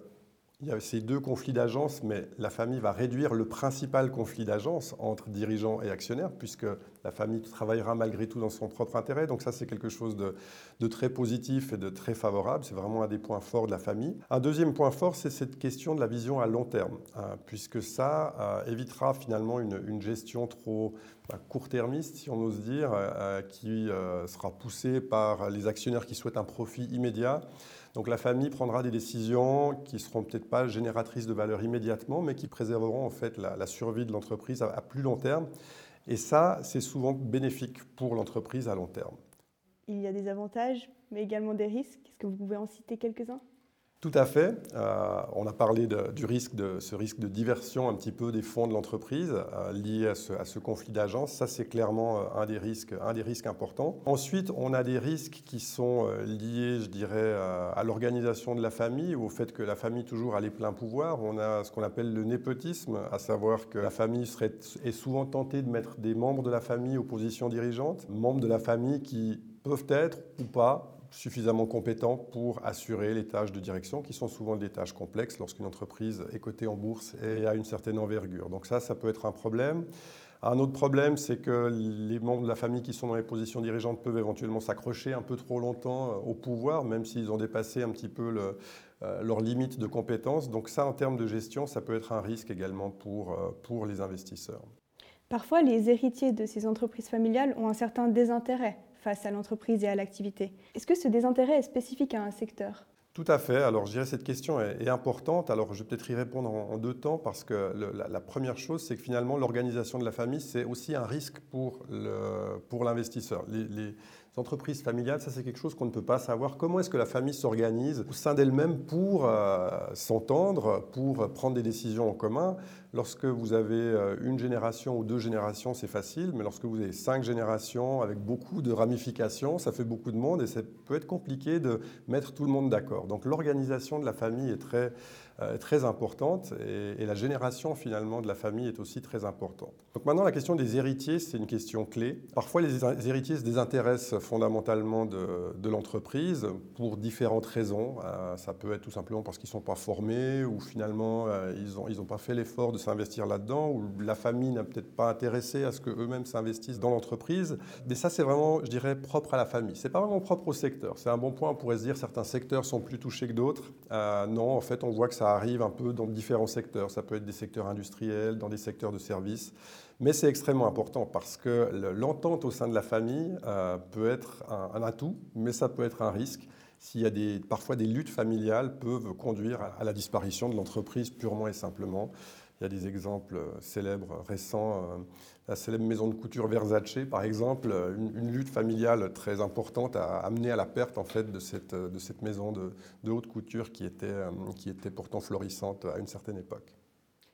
il 0.60 0.68
y 0.68 0.70
a 0.70 0.78
ces 0.80 1.00
deux 1.00 1.18
conflits 1.18 1.52
d'agence, 1.52 2.02
mais 2.02 2.28
la 2.38 2.48
famille 2.48 2.78
va 2.78 2.92
réduire 2.92 3.34
le 3.34 3.44
principal 3.44 4.10
conflit 4.10 4.44
d'agence 4.44 4.94
entre 4.98 5.28
dirigeants 5.28 5.82
et 5.82 5.90
actionnaires, 5.90 6.30
puisque 6.30 6.66
la 7.02 7.10
famille 7.10 7.42
travaillera 7.42 7.94
malgré 7.94 8.28
tout 8.28 8.40
dans 8.40 8.50
son 8.50 8.68
propre 8.68 8.96
intérêt. 8.96 9.26
Donc 9.26 9.42
ça, 9.42 9.50
c'est 9.50 9.66
quelque 9.66 9.88
chose 9.88 10.16
de, 10.16 10.86
très 10.86 11.08
positif 11.08 11.72
et 11.72 11.76
de 11.76 11.88
très 11.88 12.14
favorable. 12.14 12.64
C'est 12.64 12.74
vraiment 12.74 13.02
un 13.02 13.08
des 13.08 13.18
points 13.18 13.40
forts 13.40 13.66
de 13.66 13.72
la 13.72 13.78
famille. 13.78 14.16
Un 14.30 14.38
deuxième 14.38 14.74
point 14.74 14.90
fort, 14.90 15.16
c'est 15.16 15.30
cette 15.30 15.58
question 15.58 15.94
de 15.94 16.00
la 16.00 16.06
vision 16.06 16.40
à 16.40 16.46
long 16.46 16.64
terme, 16.64 16.98
hein, 17.16 17.36
puisque 17.46 17.82
ça 17.82 18.34
euh, 18.38 18.70
évitera 18.70 19.12
finalement 19.12 19.60
une, 19.60 20.00
gestion 20.00 20.46
trop 20.46 20.94
bah, 21.28 21.38
court-termiste, 21.48 22.16
si 22.16 22.30
on 22.30 22.40
ose 22.40 22.60
dire, 22.60 22.92
euh, 22.94 23.42
qui 23.42 23.88
euh, 23.88 24.26
sera 24.26 24.50
poussée 24.50 25.00
par 25.00 25.50
les 25.50 25.66
actionnaires 25.66 26.06
qui 26.06 26.14
souhaitent 26.14 26.36
un 26.36 26.44
profit 26.44 26.84
immédiat. 26.84 27.42
Donc 27.94 28.08
la 28.08 28.16
famille 28.16 28.50
prendra 28.50 28.82
des 28.82 28.90
décisions 28.90 29.76
qui 29.84 30.00
seront 30.00 30.24
peut-être 30.24 30.48
pas 30.48 30.66
génératrices 30.66 31.26
de 31.26 31.32
valeur 31.32 31.62
immédiatement, 31.62 32.22
mais 32.22 32.34
qui 32.34 32.48
préserveront 32.48 33.06
en 33.06 33.10
fait 33.10 33.38
la, 33.38 33.66
survie 33.66 34.04
de 34.04 34.12
l'entreprise 34.12 34.62
à, 34.62 34.80
plus 34.80 35.00
long 35.00 35.16
terme. 35.16 35.46
Et 36.08 36.16
ça, 36.16 36.58
c'est 36.64 36.80
souvent 36.80 37.12
bénéfique 37.12 37.82
pour 37.94 38.16
l'entreprise 38.16 38.68
à 38.68 38.74
long 38.74 38.88
terme. 38.88 39.14
Il 39.86 40.00
y 40.00 40.08
a 40.08 40.12
des 40.12 40.28
avantages, 40.28 40.90
mais 41.12 41.22
également 41.22 41.54
des 41.54 41.66
risques. 41.66 42.00
Est-ce 42.08 42.18
que 42.18 42.26
vous 42.26 42.36
pouvez 42.36 42.56
en 42.56 42.66
citer 42.66 42.98
quelques-uns? 42.98 43.40
Tout 44.04 44.18
à 44.18 44.26
fait. 44.26 44.54
Euh, 44.74 45.22
on 45.34 45.46
a 45.46 45.54
parlé 45.54 45.88
du 46.14 46.26
risque 46.26 46.54
de 46.54 46.78
ce 46.78 46.94
risque 46.94 47.20
de 47.20 47.26
diversion 47.26 47.88
un 47.88 47.94
petit 47.94 48.12
peu 48.12 48.32
des 48.32 48.42
fonds 48.42 48.66
de 48.66 48.74
l'entreprise 48.74 49.32
euh, 49.32 49.72
lié 49.72 50.08
à 50.08 50.14
ce, 50.14 50.58
conflit 50.58 50.92
d'agence. 50.92 51.32
Ça, 51.32 51.46
c'est 51.46 51.64
clairement 51.64 52.18
euh, 52.18 52.42
un 52.42 52.44
des 52.44 52.58
risques, 52.58 52.94
un 53.00 53.14
des 53.14 53.22
risques 53.22 53.46
importants. 53.46 53.96
Ensuite, 54.04 54.52
on 54.58 54.74
a 54.74 54.82
des 54.82 54.98
risques 54.98 55.40
qui 55.46 55.58
sont 55.58 56.06
liés, 56.26 56.80
je 56.80 56.90
dirais, 56.90 57.32
à 57.74 57.82
l'organisation 57.82 58.54
de 58.54 58.60
la 58.60 58.68
famille 58.68 59.14
ou 59.14 59.24
au 59.24 59.28
fait 59.30 59.52
que 59.52 59.62
la 59.62 59.74
famille 59.74 60.04
toujours 60.04 60.36
a 60.36 60.42
les 60.42 60.50
pleins 60.50 60.74
pouvoirs. 60.74 61.22
On 61.22 61.38
a 61.38 61.64
ce 61.64 61.70
qu'on 61.70 61.82
appelle 61.82 62.12
le 62.12 62.24
népotisme, 62.24 62.98
à 63.10 63.18
savoir 63.18 63.70
que 63.70 63.78
la 63.78 63.90
famille 63.90 64.26
serait, 64.26 64.52
est 64.84 64.92
souvent 64.92 65.24
tentée 65.24 65.62
de 65.62 65.70
mettre 65.70 65.96
des 65.96 66.14
membres 66.14 66.42
de 66.42 66.50
la 66.50 66.60
famille 66.60 66.98
aux 66.98 67.04
positions 67.04 67.48
dirigeantes, 67.48 68.06
membres 68.10 68.40
de 68.40 68.48
la 68.48 68.58
famille 68.58 69.00
qui 69.00 69.40
peuvent 69.62 69.86
être 69.88 70.18
ou 70.38 70.44
pas 70.44 70.93
suffisamment 71.14 71.66
compétents 71.66 72.16
pour 72.16 72.60
assurer 72.64 73.14
les 73.14 73.26
tâches 73.26 73.52
de 73.52 73.60
direction, 73.60 74.02
qui 74.02 74.12
sont 74.12 74.28
souvent 74.28 74.56
des 74.56 74.68
tâches 74.68 74.92
complexes 74.92 75.38
lorsqu'une 75.38 75.64
entreprise 75.64 76.24
est 76.32 76.40
cotée 76.40 76.66
en 76.66 76.74
bourse 76.74 77.14
et 77.22 77.46
a 77.46 77.54
une 77.54 77.64
certaine 77.64 77.98
envergure. 77.98 78.50
Donc 78.50 78.66
ça, 78.66 78.80
ça 78.80 78.94
peut 78.94 79.08
être 79.08 79.24
un 79.24 79.32
problème. 79.32 79.84
Un 80.42 80.58
autre 80.58 80.72
problème, 80.72 81.16
c'est 81.16 81.38
que 81.38 81.70
les 81.72 82.18
membres 82.18 82.42
de 82.42 82.48
la 82.48 82.56
famille 82.56 82.82
qui 82.82 82.92
sont 82.92 83.06
dans 83.06 83.14
les 83.14 83.22
positions 83.22 83.60
dirigeantes 83.60 84.02
peuvent 84.02 84.18
éventuellement 84.18 84.60
s'accrocher 84.60 85.14
un 85.14 85.22
peu 85.22 85.36
trop 85.36 85.58
longtemps 85.58 86.10
euh, 86.10 86.14
au 86.16 86.34
pouvoir, 86.34 86.84
même 86.84 87.06
s'ils 87.06 87.30
ont 87.30 87.38
dépassé 87.38 87.82
un 87.82 87.90
petit 87.90 88.08
peu 88.08 88.30
le, 88.30 88.58
euh, 89.02 89.22
leurs 89.22 89.40
limites 89.40 89.78
de 89.78 89.86
compétences. 89.86 90.50
Donc 90.50 90.68
ça, 90.68 90.84
en 90.84 90.92
termes 90.92 91.16
de 91.16 91.26
gestion, 91.26 91.66
ça 91.66 91.80
peut 91.80 91.94
être 91.94 92.12
un 92.12 92.20
risque 92.20 92.50
également 92.50 92.90
pour, 92.90 93.32
euh, 93.32 93.50
pour 93.62 93.86
les 93.86 94.00
investisseurs. 94.02 94.64
Parfois, 95.30 95.62
les 95.62 95.88
héritiers 95.88 96.32
de 96.32 96.44
ces 96.44 96.66
entreprises 96.66 97.08
familiales 97.08 97.54
ont 97.56 97.68
un 97.68 97.72
certain 97.72 98.08
désintérêt 98.08 98.76
face 99.04 99.26
à 99.26 99.30
l'entreprise 99.30 99.84
et 99.84 99.88
à 99.88 99.94
l'activité. 99.94 100.52
Est-ce 100.74 100.86
que 100.86 100.94
ce 100.94 101.08
désintérêt 101.08 101.58
est 101.58 101.62
spécifique 101.62 102.14
à 102.14 102.22
un 102.22 102.30
secteur? 102.30 102.86
Tout 103.12 103.24
à 103.28 103.38
fait. 103.38 103.62
Alors, 103.62 103.86
je 103.86 103.92
dirais 103.92 104.04
que 104.04 104.10
cette 104.10 104.24
question 104.24 104.60
est, 104.60 104.88
importante. 104.88 105.48
Alors, 105.48 105.72
je 105.72 105.84
vais 105.84 105.88
peut-être 105.88 106.10
y 106.10 106.16
répondre 106.16 106.50
en, 106.50 106.78
deux 106.78 106.94
temps 106.94 107.16
parce 107.16 107.44
que 107.44 107.72
la, 107.92 108.20
première 108.20 108.58
chose, 108.58 108.84
c'est 108.84 108.96
que 108.96 109.02
finalement, 109.02 109.36
l'organisation 109.36 110.00
de 110.00 110.04
la 110.04 110.10
famille, 110.10 110.40
c'est 110.40 110.64
aussi 110.64 110.96
un 110.96 111.04
risque 111.04 111.38
pour 111.38 111.86
l'investisseur. 112.82 113.44
Pour 113.44 113.54
les, 113.54 113.94
entreprises 114.36 114.82
familiales, 114.82 115.20
ça 115.20 115.30
c'est 115.30 115.44
quelque 115.44 115.58
chose 115.58 115.74
qu'on 115.74 115.84
ne 115.84 115.90
peut 115.90 116.02
pas 116.02 116.18
savoir. 116.18 116.56
Comment 116.56 116.80
est-ce 116.80 116.90
que 116.90 116.96
la 116.96 117.06
famille 117.06 117.34
s'organise 117.34 118.04
au 118.08 118.12
sein 118.12 118.34
d'elle-même 118.34 118.78
pour 118.78 119.26
euh, 119.26 119.68
s'entendre, 119.94 120.88
pour 120.92 121.32
prendre 121.32 121.54
des 121.54 121.62
décisions 121.62 122.10
en 122.10 122.14
commun? 122.14 122.56
Lorsque 122.92 123.24
vous 123.24 123.52
avez 123.52 123.74
euh, 123.74 124.16
une 124.22 124.38
génération 124.38 124.98
ou 124.98 125.04
deux 125.04 125.18
générations, 125.18 125.72
c'est 125.74 125.86
facile, 125.86 126.32
mais 126.34 126.42
lorsque 126.42 126.64
vous 126.64 126.80
avez 126.80 126.92
cinq 126.92 127.22
générations 127.22 128.02
avec 128.02 128.18
beaucoup 128.18 128.60
de 128.60 128.72
ramifications, 128.72 129.58
ça 129.58 129.72
fait 129.72 129.84
beaucoup 129.84 130.10
de 130.10 130.16
monde 130.16 130.42
et 130.42 130.46
ça 130.46 130.60
peut 130.86 130.96
être 130.96 131.06
compliqué 131.06 131.60
de 131.60 131.80
mettre 132.08 132.32
tout 132.32 132.44
le 132.44 132.50
monde 132.50 132.70
d'accord. 132.70 133.06
Donc 133.06 133.24
l'organisation 133.24 133.98
de 133.98 134.04
la 134.04 134.12
famille 134.12 134.50
est 134.50 134.60
très 134.60 134.92
très 135.60 135.84
importante 135.84 136.52
et, 136.98 137.04
la 137.04 137.14
génération 137.14 137.74
finalement 137.74 138.22
de 138.22 138.28
la 138.28 138.34
famille 138.34 138.68
est 138.68 138.80
aussi 138.80 139.02
très 139.02 139.24
importante. 139.24 139.74
Donc 139.94 140.06
maintenant 140.06 140.24
la 140.24 140.32
question 140.32 140.54
des 140.54 140.76
héritiers, 140.76 141.18
c'est 141.18 141.36
une 141.36 141.46
question 141.46 141.84
clé. 141.84 142.22
Parfois 142.34 142.62
les 142.62 143.08
héritiers 143.08 143.36
se 143.36 143.42
désintéressent 143.42 144.20
fondamentalement 144.20 145.06
de, 145.06 145.68
l'entreprise 145.68 146.46
pour 146.76 146.96
différentes 146.96 147.46
raisons. 147.46 147.96
Euh, 148.04 148.36
ça 148.36 148.52
peut 148.52 148.72
être 148.72 148.82
tout 148.82 148.90
simplement 148.90 149.22
parce 149.22 149.38
qu'ils 149.38 149.48
ne 149.48 149.52
sont 149.52 149.60
pas 149.60 149.74
formés 149.74 150.44
ou 150.44 150.60
finalement 150.60 151.26
euh, 151.26 151.54
ils 151.56 151.74
n'ont 151.74 151.88
ils 151.88 152.00
ont 152.00 152.04
pas 152.04 152.18
fait 152.18 152.34
l'effort 152.34 152.72
de 152.72 152.78
s'investir 152.78 153.26
là-dedans 153.26 153.70
ou 153.70 153.84
la 154.00 154.14
famille 154.14 154.50
n'a 154.50 154.62
peut-être 154.62 154.94
pas 154.94 155.08
intéressé 155.08 155.64
à 155.64 155.72
ce 155.72 155.80
qu'eux-mêmes 155.80 156.26
s'investissent 156.26 156.78
dans 156.78 156.90
l'entreprise. 156.90 157.58
Mais 157.88 157.94
ça 157.94 158.10
c'est 158.10 158.22
vraiment, 158.22 158.60
je 158.64 158.70
dirais, 158.70 158.94
propre 158.94 159.34
à 159.34 159.36
la 159.36 159.46
famille. 159.46 159.76
C'est 159.76 159.88
pas 159.88 160.00
vraiment 160.00 160.20
propre 160.20 160.48
au 160.48 160.52
secteur. 160.52 160.98
C'est 160.98 161.10
un 161.10 161.18
bon 161.18 161.32
point, 161.32 161.50
on 161.50 161.54
pourrait 161.54 161.78
se 161.78 161.84
dire 161.84 161.96
certains 161.96 162.24
secteurs 162.24 162.64
sont 162.64 162.80
plus 162.80 162.98
touchés 162.98 163.26
que 163.26 163.32
d'autres. 163.32 163.72
non, 163.90 164.50
en 164.56 164.60
fait 164.60 164.84
on 164.84 164.90
voit 164.90 165.08
que 165.08 165.14
ça 165.14 165.23
ça 165.24 165.30
arrive 165.36 165.62
un 165.62 165.70
peu 165.70 165.94
dans 165.94 166.06
différents 166.06 166.46
secteurs. 166.46 166.90
Ça 166.90 167.02
peut 167.02 167.14
être 167.14 167.24
des 167.24 167.32
secteurs 167.32 167.66
industriels, 167.66 168.36
dans 168.36 168.50
des 168.50 168.58
secteurs 168.58 168.92
de 168.92 168.98
services. 168.98 169.54
Mais 169.98 170.12
c'est 170.12 170.28
extrêmement 170.28 170.66
important 170.66 171.06
parce 171.06 171.38
que 171.38 171.70
l'entente 171.96 172.44
au 172.44 172.50
sein 172.50 172.68
de 172.68 172.74
la 172.74 172.82
famille 172.82 173.34
euh, 173.46 173.78
peut 173.78 174.10
être 174.10 174.44
un, 174.50 174.82
atout, 174.82 175.16
mais 175.34 175.52
ça 175.52 175.70
peut 175.70 175.82
être 175.82 176.02
un 176.02 176.10
risque. 176.10 176.46
S'il 176.78 177.00
y 177.00 177.06
a 177.06 177.10
des, 177.10 177.40
parfois 177.40 177.74
des 177.74 177.86
luttes 177.86 178.10
familiales 178.10 178.78
peuvent 178.78 179.14
conduire 179.14 179.60
à, 179.78 179.82
la 179.82 179.94
disparition 179.94 180.50
de 180.50 180.56
l'entreprise 180.56 181.08
purement 181.08 181.48
et 181.48 181.54
simplement. 181.54 182.10
Il 182.60 182.64
y 182.64 182.66
a 182.66 182.68
des 182.68 182.86
exemples 182.86 183.40
célèbres 183.60 184.22
récents. 184.28 184.76
Euh, 184.76 184.96
la 185.46 185.56
célèbre 185.56 185.84
maison 185.84 186.08
de 186.08 186.14
couture 186.14 186.46
Versace, 186.46 186.98
par 187.10 187.22
exemple, 187.22 187.72
une, 187.96 188.32
lutte 188.32 188.48
familiale 188.48 189.12
très 189.12 189.40
importante 189.40 189.96
a 189.96 190.18
amené 190.20 190.50
à 190.50 190.56
la 190.56 190.66
perte 190.66 190.96
en 190.96 191.04
fait 191.04 191.30
de 191.30 191.38
cette, 191.38 191.74
de 191.74 191.98
cette 191.98 192.22
maison 192.22 192.52
de, 192.52 192.72
de, 193.04 193.10
haute 193.10 193.26
couture 193.26 193.70
qui 193.70 193.84
était, 193.84 194.06
euh, 194.06 194.30
qui 194.56 194.70
était 194.70 194.90
pourtant 194.90 195.20
florissante 195.20 195.84
à 195.84 195.98
une 195.98 196.06
certaine 196.06 196.38
époque. 196.38 196.74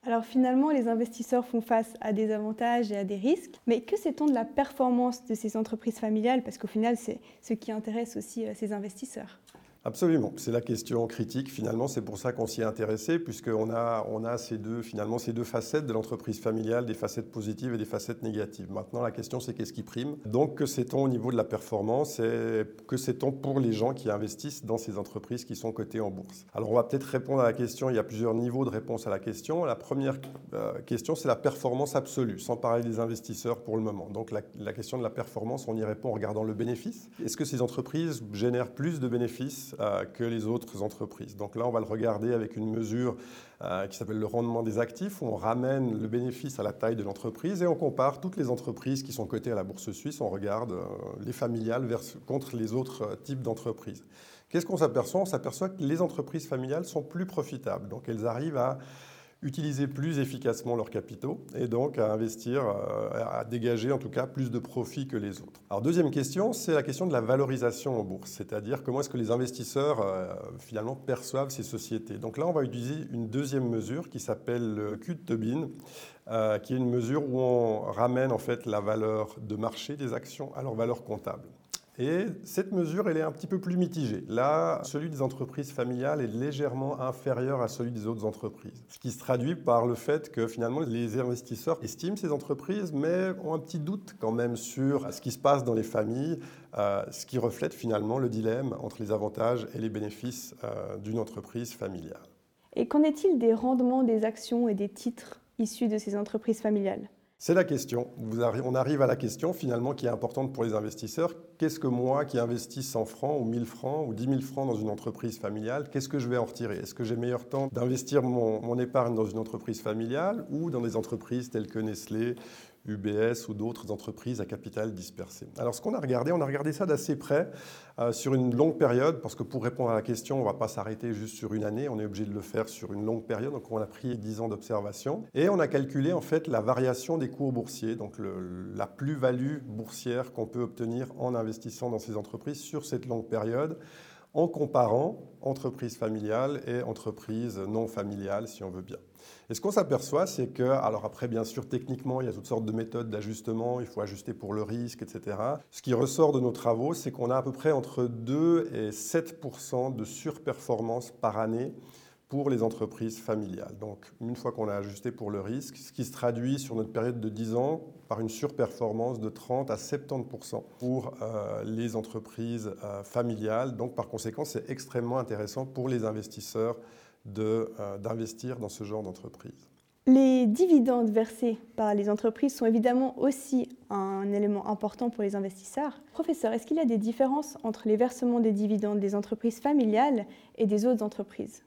Alors 0.03 0.25
finalement, 0.25 0.71
les 0.71 0.89
investisseurs 0.89 1.47
font 1.47 1.61
face 1.61 1.93
à 2.01 2.13
des 2.13 2.33
avantages 2.33 2.91
et 2.91 2.97
à 2.97 3.05
des 3.05 3.17
risques, 3.17 3.61
mais 3.67 3.83
que 3.83 3.99
sait-on 3.99 4.27
de 4.27 4.33
la 4.33 4.47
performance 4.47 5.27
de 5.27 5.35
ces 5.35 5.57
entreprises 5.57 5.99
familiales? 5.99 6.43
Parce 6.43 6.57
qu'au 6.57 6.69
final, 6.69 6.97
c'est 6.97 7.21
ce 7.43 7.53
qui 7.53 7.71
intéresse 7.71 8.17
aussi 8.17 8.47
euh, 8.47 8.55
ces 8.55 8.73
investisseurs. 8.73 9.41
Absolument, 9.83 10.35
c'est 10.37 10.53
la 10.53 10.61
question 10.61 11.07
critique. 11.07 11.51
Finalement, 11.51 11.89
c'est 11.89 12.03
pour 12.03 12.19
ça 12.19 12.33
qu'on 12.33 12.47
s'y 12.47 12.61
est 12.61 12.65
intéressé, 12.65 13.19
puisqu'on 13.19 13.71
a, 13.71 14.07
on 14.11 14.25
a 14.25 14.37
ces 14.37 14.59
deux, 14.59 14.83
finalement, 14.83 15.17
ces 15.17 15.33
deux 15.33 15.43
facettes 15.45 15.87
de 15.87 15.95
l'entreprise 15.95 16.39
familiale, 16.39 16.85
des 16.85 16.93
facettes 16.93 17.31
positives 17.31 17.73
et 17.73 17.79
des 17.79 17.87
facettes 17.87 18.23
négatives. 18.23 18.71
Maintenant, 18.71 19.01
la 19.01 19.11
question, 19.11 19.41
c'est 19.41 19.55
qu'est-ce 19.55 19.73
qui 19.73 19.83
prime? 19.83 20.17
Donc, 20.27 20.57
que 20.57 20.67
sait-on 20.67 21.03
au 21.03 21.09
niveau 21.09 21.33
de 21.33 21.37
la 21.39 21.45
performance 21.45 22.21
et 22.21 22.65
que 22.87 22.99
sait-on 22.99 23.33
pour 23.33 23.59
les 23.59 23.73
gens 23.73 23.95
qui 23.95 24.11
investissent 24.11 24.67
dans 24.67 24.77
ces 24.77 24.99
entreprises 24.99 25.47
qui 25.47 25.57
sont 25.57 25.73
cotées 25.73 26.01
en 26.01 26.11
bourse? 26.11 26.45
Alors, 26.53 26.71
on 26.73 26.75
va 26.75 26.85
peut-être 26.85 27.05
répondre 27.05 27.41
à 27.41 27.45
la 27.45 27.55
question. 27.55 27.89
Il 27.89 27.97
y 27.97 27.99
a 27.99 28.05
plusieurs 28.05 28.35
niveaux 28.35 28.67
de 28.67 28.71
réponse 28.71 29.07
à 29.07 29.11
la 29.11 29.19
question. 29.19 29.65
La 29.65 29.77
première 29.77 30.19
euh, 30.53 30.79
question, 30.83 31.15
c'est 31.15 31.29
la 31.29 31.37
performance 31.37 31.97
absolue, 31.97 32.39
sans 32.39 32.59
parler 32.59 32.83
des 32.83 33.01
investisseurs 33.01 33.63
pour 33.63 33.79
le 33.79 33.83
moment. 33.83 34.11
Donc, 34.11 34.31
la, 34.31 34.43
la 34.59 34.75
question 34.75 34.99
de 34.99 35.03
la 35.03 35.09
performance, 35.09 35.69
on 35.69 35.77
y 35.77 35.85
répond 35.85 36.11
en 36.11 36.13
regardant 36.13 36.45
le 36.45 36.53
bénéfice. 36.53 37.09
Est-ce 37.25 37.39
que 37.39 37.47
ces 37.47 37.63
entreprises 37.63 38.23
génèrent 38.35 38.73
plus 38.73 39.01
de 39.01 39.09
bénéfices 39.09 39.70
euh, 39.79 40.05
que 40.05 40.25
les 40.25 40.47
autres 40.47 40.83
entreprises. 40.83 41.37
Donc 41.37 41.57
là, 41.57 41.67
on 41.67 41.71
va 41.71 41.81
le 41.81 41.87
regarder 41.87 42.33
avec 42.33 42.57
une 42.57 42.71
mesure 42.71 43.17
euh, 43.63 43.87
qui 43.87 43.97
s'appelle 43.97 44.19
le 44.19 44.27
rendement 44.27 44.63
des 44.63 44.79
actifs, 44.79 45.23
où 45.23 45.27
on 45.27 45.37
ramène 45.37 46.01
le 46.01 46.09
bénéfice 46.09 46.59
à 46.59 46.63
la 46.63 46.73
taille 46.73 46.97
de 46.97 47.03
l'entreprise 47.03 47.63
et 47.63 47.67
on 47.67 47.75
compare 47.75 48.21
toutes 48.21 48.37
les 48.37 48.51
entreprises 48.51 49.03
qui 49.03 49.13
sont 49.13 49.27
cotées 49.27 49.53
à 49.53 49.55
la 49.55 49.65
bourse 49.65 49.93
suisse. 49.93 50.21
On 50.21 50.29
regarde 50.29 50.73
euh, 50.73 50.85
les 51.21 51.33
familiales 51.33 51.89
contre 52.27 52.57
les 52.57 52.73
autres 52.73 53.19
types 53.23 53.43
d'entreprises. 53.43 54.05
Qu'est-ce 54.49 54.67
qu'on 54.67 54.79
s'aperçoit? 54.79 55.21
On 55.21 55.27
s'aperçoit 55.27 55.69
que 55.69 55.83
les 55.83 56.03
entreprises 56.03 56.49
familiales 56.49 56.85
sont 56.85 57.03
plus 57.03 57.27
profitables. 57.27 57.89
Donc 57.89 58.09
elles 58.09 58.27
arrivent 58.27 58.57
à 58.57 58.79
utiliser 59.43 59.87
plus 59.87 60.19
efficacement 60.19 60.77
leurs 60.77 60.91
capitaux 60.91 61.45
et 61.55 61.67
donc 61.67 61.99
à 61.99 62.13
investir, 62.13 62.63
euh, 62.63 63.09
à 63.13 63.45
dégager 63.45 63.91
en 63.91 63.99
tout 63.99 64.11
cas 64.11 64.27
plus 64.27 64.51
de 64.51 64.59
profits 64.59 65.07
que 65.07 65.17
les 65.17 65.41
autres. 65.41 65.61
Alors 65.71 65.81
deuxième 65.81 66.11
question, 66.11 66.53
c'est 66.53 66.75
la 66.75 66.83
question 66.83 67.07
de 67.07 67.13
la 67.13 67.23
valorisation 67.23 67.99
en 67.99 68.05
bourse, 68.05 68.31
c'est-à-dire 68.31 68.83
comment 68.83 69.01
est-ce 69.01 69.09
que 69.09 69.17
les 69.17 69.31
investisseurs 69.31 70.01
euh, 70.01 70.35
finalement 70.59 70.95
perçoivent 70.95 71.51
ces 71.51 71.63
sociétés. 71.63 72.19
Donc 72.19 72.37
là, 72.37 72.47
on 72.47 72.53
va 72.53 72.63
utiliser 72.63 73.07
une 73.13 73.29
deuxième 73.29 73.69
mesure 73.69 74.11
qui 74.11 74.21
s'appelle 74.21 74.75
le 74.75 74.97
Q 74.97 75.15
de 75.15 75.21
Tobin, 75.21 75.69
euh, 76.29 76.59
qui 76.59 76.75
est 76.75 76.77
une 76.77 76.91
mesure 76.91 77.23
où 77.27 77.41
on 77.41 77.81
ramène 77.81 78.33
en 78.33 78.39
fait 78.39 78.67
la 78.67 78.81
valeur 78.81 79.37
de 79.41 79.57
marché 79.57 79.97
des 79.97 80.13
actions 80.13 80.55
à 80.55 80.63
leur 80.63 80.75
valeur 80.75 81.03
comptable. 81.03 81.49
Et 82.01 82.25
cette 82.45 82.73
mesure, 82.73 83.11
elle 83.11 83.19
est 83.19 83.23
un 83.23 83.31
petit 83.31 83.47
peu 83.47 83.61
plus 83.61 83.77
mitigée. 83.77 84.25
Là, 84.27 84.81
celui 84.85 85.11
des 85.11 85.21
entreprises 85.21 85.71
familiales 85.71 86.23
est 86.23 86.35
légèrement 86.35 86.99
inférieur 86.99 87.61
à 87.61 87.69
celui 87.69 87.91
des 87.91 88.07
autres 88.07 88.25
entreprises. 88.25 88.87
Ce 88.89 88.99
qui 88.99 89.11
se 89.11 89.19
traduit 89.19 89.55
par 89.55 89.87
le 89.87 89.95
fait 89.95 90.33
que 90.33 90.47
finalement, 90.47 90.81
les 90.81 91.19
investisseurs 91.19 91.79
estiment 91.85 92.17
ces 92.17 92.33
entreprises, 92.33 92.95
mais 92.95 93.33
ont 93.45 93.53
un 93.53 93.59
petit 93.59 93.79
doute 93.79 94.15
quand 94.19 94.33
même 94.33 94.57
sur 94.57 95.13
ce 95.13 95.21
qui 95.21 95.31
se 95.31 95.39
passe 95.39 95.63
dans 95.63 95.75
les 95.75 95.83
familles, 95.83 96.39
euh, 96.79 97.05
ce 97.11 97.27
qui 97.27 97.37
reflète 97.37 97.75
finalement 97.75 98.19
le 98.19 98.31
dilemme 98.31 98.75
entre 98.81 99.03
les 99.03 99.13
avantages 99.13 99.69
et 99.75 99.79
les 99.79 99.91
bénéfices 99.91 100.55
euh, 100.65 100.97
d'une 100.97 101.19
entreprise 101.19 101.75
familiale. 101.75 102.23
Et 102.77 102.89
qu'en 102.89 103.03
est-il 103.03 103.39
des 103.39 103.53
rendements 103.53 104.05
des 104.05 104.25
actions 104.25 104.71
et 104.71 104.75
des 104.75 104.89
titres 104.89 105.43
issus 105.59 105.89
de 105.89 105.99
ces 105.99 106.17
entreprises 106.17 106.63
familiales? 106.63 107.11
C'est 107.43 107.55
la 107.55 107.65
question. 107.65 108.09
on 108.19 108.75
arrive 108.75 109.01
à 109.01 109.07
la 109.07 109.17
question 109.17 109.55
finalement 109.55 109.95
qui 109.95 110.05
est 110.05 110.11
importante 110.11 110.53
pour 110.53 110.63
les 110.63 110.75
investisseurs. 110.75 111.33
Qu'est-ce 111.57 111.81
que 111.81 111.87
moi 111.87 112.27
qui 112.27 112.39
investis 112.39 112.87
100 112.87 113.07
francs 113.07 113.41
ou 113.41 113.47
1000 113.47 113.65
francs 113.65 114.07
ou 114.07 114.13
10 114.13 114.25
000 114.25 114.41
francs 114.43 114.69
dans 114.69 114.77
une 114.77 114.91
entreprise 114.91 115.39
familiale, 115.39 115.89
qu'est-ce 115.91 116.11
que 116.11 116.19
je 116.19 116.29
vais 116.29 116.37
en 116.37 116.45
retirer? 116.45 116.77
Est-ce 116.77 116.93
que 116.93 117.03
j'ai 117.03 117.17
meilleur 117.17 117.49
temps 117.49 117.71
d'investir 117.73 118.23
mon, 118.23 118.79
épargne 118.79 119.15
dans 119.15 119.25
une 119.25 119.39
entreprise 119.39 119.81
familiale 119.81 120.45
ou 120.51 120.71
dans 120.71 120.83
des 120.83 120.97
entreprises 120.97 121.49
telles 121.49 121.69
que 121.69 121.79
Nestlé, 121.79 122.35
UBS 122.87 123.49
ou 123.49 123.55
d'autres 123.55 123.91
entreprises 123.91 124.41
à 124.41 124.47
capital 124.47 124.93
dispersé. 124.95 125.47
Alors 125.59 125.75
ce 125.75 125.81
qu'on 125.81 125.95
a 125.95 126.01
regardé, 126.01 126.33
on 126.33 126.41
a 126.41 126.47
regardé 126.47 126.73
ça 126.73 126.87
d'assez 126.87 127.17
près 127.17 127.51
euh, 127.99 128.13
sur 128.13 128.35
une 128.35 128.55
longue 128.55 128.79
période, 128.79 129.21
parce 129.21 129.35
que 129.35 129.43
pour 129.43 129.63
répondre 129.63 129.91
à 129.91 129.95
la 129.95 130.03
question, 130.03 130.37
on 130.37 130.41
ne 130.41 130.47
va 130.47 130.55
pas 130.55 130.69
s'arrêter 130.69 131.13
juste 131.13 131.37
sur 131.37 131.55
une 131.55 131.65
année, 131.65 131.89
on 131.89 131.99
est 132.01 132.05
obligé 132.05 132.25
de 132.25 132.33
le 132.33 132.41
faire 132.41 132.69
sur 132.69 132.93
une 132.93 133.05
longue 133.05 133.25
période, 133.25 133.53
donc 133.53 133.71
on 133.71 133.79
a 133.79 133.87
pris 133.87 134.17
10 134.17 134.41
ans 134.41 134.49
d'observation, 134.49 135.25
et 135.35 135.49
on 135.49 135.59
a 135.59 135.69
calculé 135.69 136.13
en 136.13 136.21
fait 136.21 136.49
la 136.49 136.61
variation 136.61 137.19
des 137.19 137.29
cours 137.29 137.53
boursiers, 137.53 137.97
donc 137.97 138.17
la 138.19 138.87
plus-value 138.87 139.59
boursière 139.65 140.33
qu'on 140.33 140.47
peut 140.47 140.63
obtenir 140.63 141.09
en 141.19 141.35
investissant 141.35 141.91
dans 141.91 141.99
ces 141.99 142.17
entreprises 142.17 142.61
sur 142.61 142.87
cette 142.87 143.07
longue 143.07 143.29
période 143.29 143.79
en 144.35 144.49
comparant 144.49 145.19
entreprise 145.43 145.97
familiale 145.97 146.63
et 146.67 146.83
entreprise 146.83 147.59
non 147.59 147.87
familiale, 147.87 148.47
si 148.47 148.63
on 148.63 148.71
veut 148.71 148.83
bien. 148.83 148.99
Et 149.49 149.55
ce 149.55 149.61
qu'on 149.61 149.71
s'aperçoit, 149.71 150.27
c'est 150.27 150.49
que, 150.49 150.63
alors 150.63 151.05
après, 151.05 151.29
bien 151.29 151.45
sûr, 151.45 151.69
techniquement, 151.69 152.21
il 152.21 152.27
y 152.27 152.31
a 152.31 152.33
toutes 152.33 152.47
sortes 152.47 152.65
de 152.65 152.73
méthodes 152.73 153.11
d'ajustement, 153.11 153.81
il 153.81 153.87
faut 153.87 154.01
ajuster 154.01 154.33
pour 154.33 154.53
le 154.55 154.63
risque, 154.63 155.03
etc. 155.03 155.37
Ce 155.71 155.83
qui 155.83 155.95
ressort 155.95 156.33
de 156.33 156.41
nos 156.41 156.53
travaux, 156.53 156.95
c'est 156.95 157.11
qu'on 157.11 157.31
a 157.31 157.37
à 157.37 157.43
peu 157.43 157.53
près 157.53 157.73
entre 157.73 158.05
2 158.05 158.71
et 158.73 158.93
7 158.93 159.41
de 159.97 160.05
surperformance 160.05 161.11
par 161.11 161.39
année 161.39 161.75
pour 162.31 162.49
les 162.49 162.63
entreprises 162.63 163.19
familiales. 163.19 163.77
Donc, 163.81 164.07
une 164.21 164.37
fois 164.37 164.53
qu'on 164.53 164.69
a 164.69 164.75
ajusté 164.75 165.11
pour 165.11 165.31
le 165.33 165.41
risque, 165.41 165.77
ce 165.77 165.93
qui 165.93 166.05
se 166.05 166.13
traduit 166.13 166.61
sur 166.61 166.77
notre 166.77 166.93
période 166.93 167.21
de 167.21 167.29
10 167.29 167.57
ans 167.57 167.83
par 168.09 168.21
une 168.21 168.29
surperformance 168.29 169.19
de 169.19 169.29
30 169.29 169.69
à 169.71 169.75
70% 169.75 170.63
pour 170.79 171.13
euh, 171.21 171.65
les 171.65 171.97
entreprises 171.97 172.71
euh, 172.85 173.03
familiales. 173.03 173.77
Donc, 173.77 173.97
par 173.97 174.09
conséquent, 174.09 174.45
c'est 174.45 174.71
extrêmement 174.71 175.19
intéressant 175.19 175.67
pour 175.67 175.89
les 175.89 176.05
investisseurs 176.05 176.77
euh, 177.37 177.99
d'investir 177.99 178.61
dans 178.61 178.69
ce 178.69 178.85
genre 178.85 179.03
d'entreprise. 179.03 179.69
Les 180.07 180.47
dividendes 180.47 181.11
versés 181.11 181.59
par 181.75 181.95
les 181.95 182.09
entreprises 182.09 182.55
sont 182.55 182.65
évidemment 182.65 183.19
aussi 183.19 183.69
un 183.91 184.33
élément 184.33 184.69
important 184.69 185.11
pour 185.11 185.25
les 185.25 185.35
investisseurs. 185.35 186.01
Professeur, 186.13 186.53
est-ce 186.53 186.65
qu'il 186.65 186.77
y 186.77 186.81
a 186.81 186.85
des 186.85 186.97
différences 186.97 187.59
entre 187.65 187.89
les 187.89 187.97
versements 187.97 188.39
des 188.39 188.53
dividendes 188.53 189.01
des 189.01 189.17
entreprises 189.17 189.59
familiales 189.59 190.27
et 190.57 190.67
des 190.67 190.87
autres 190.87 191.03
entreprises? 191.03 191.65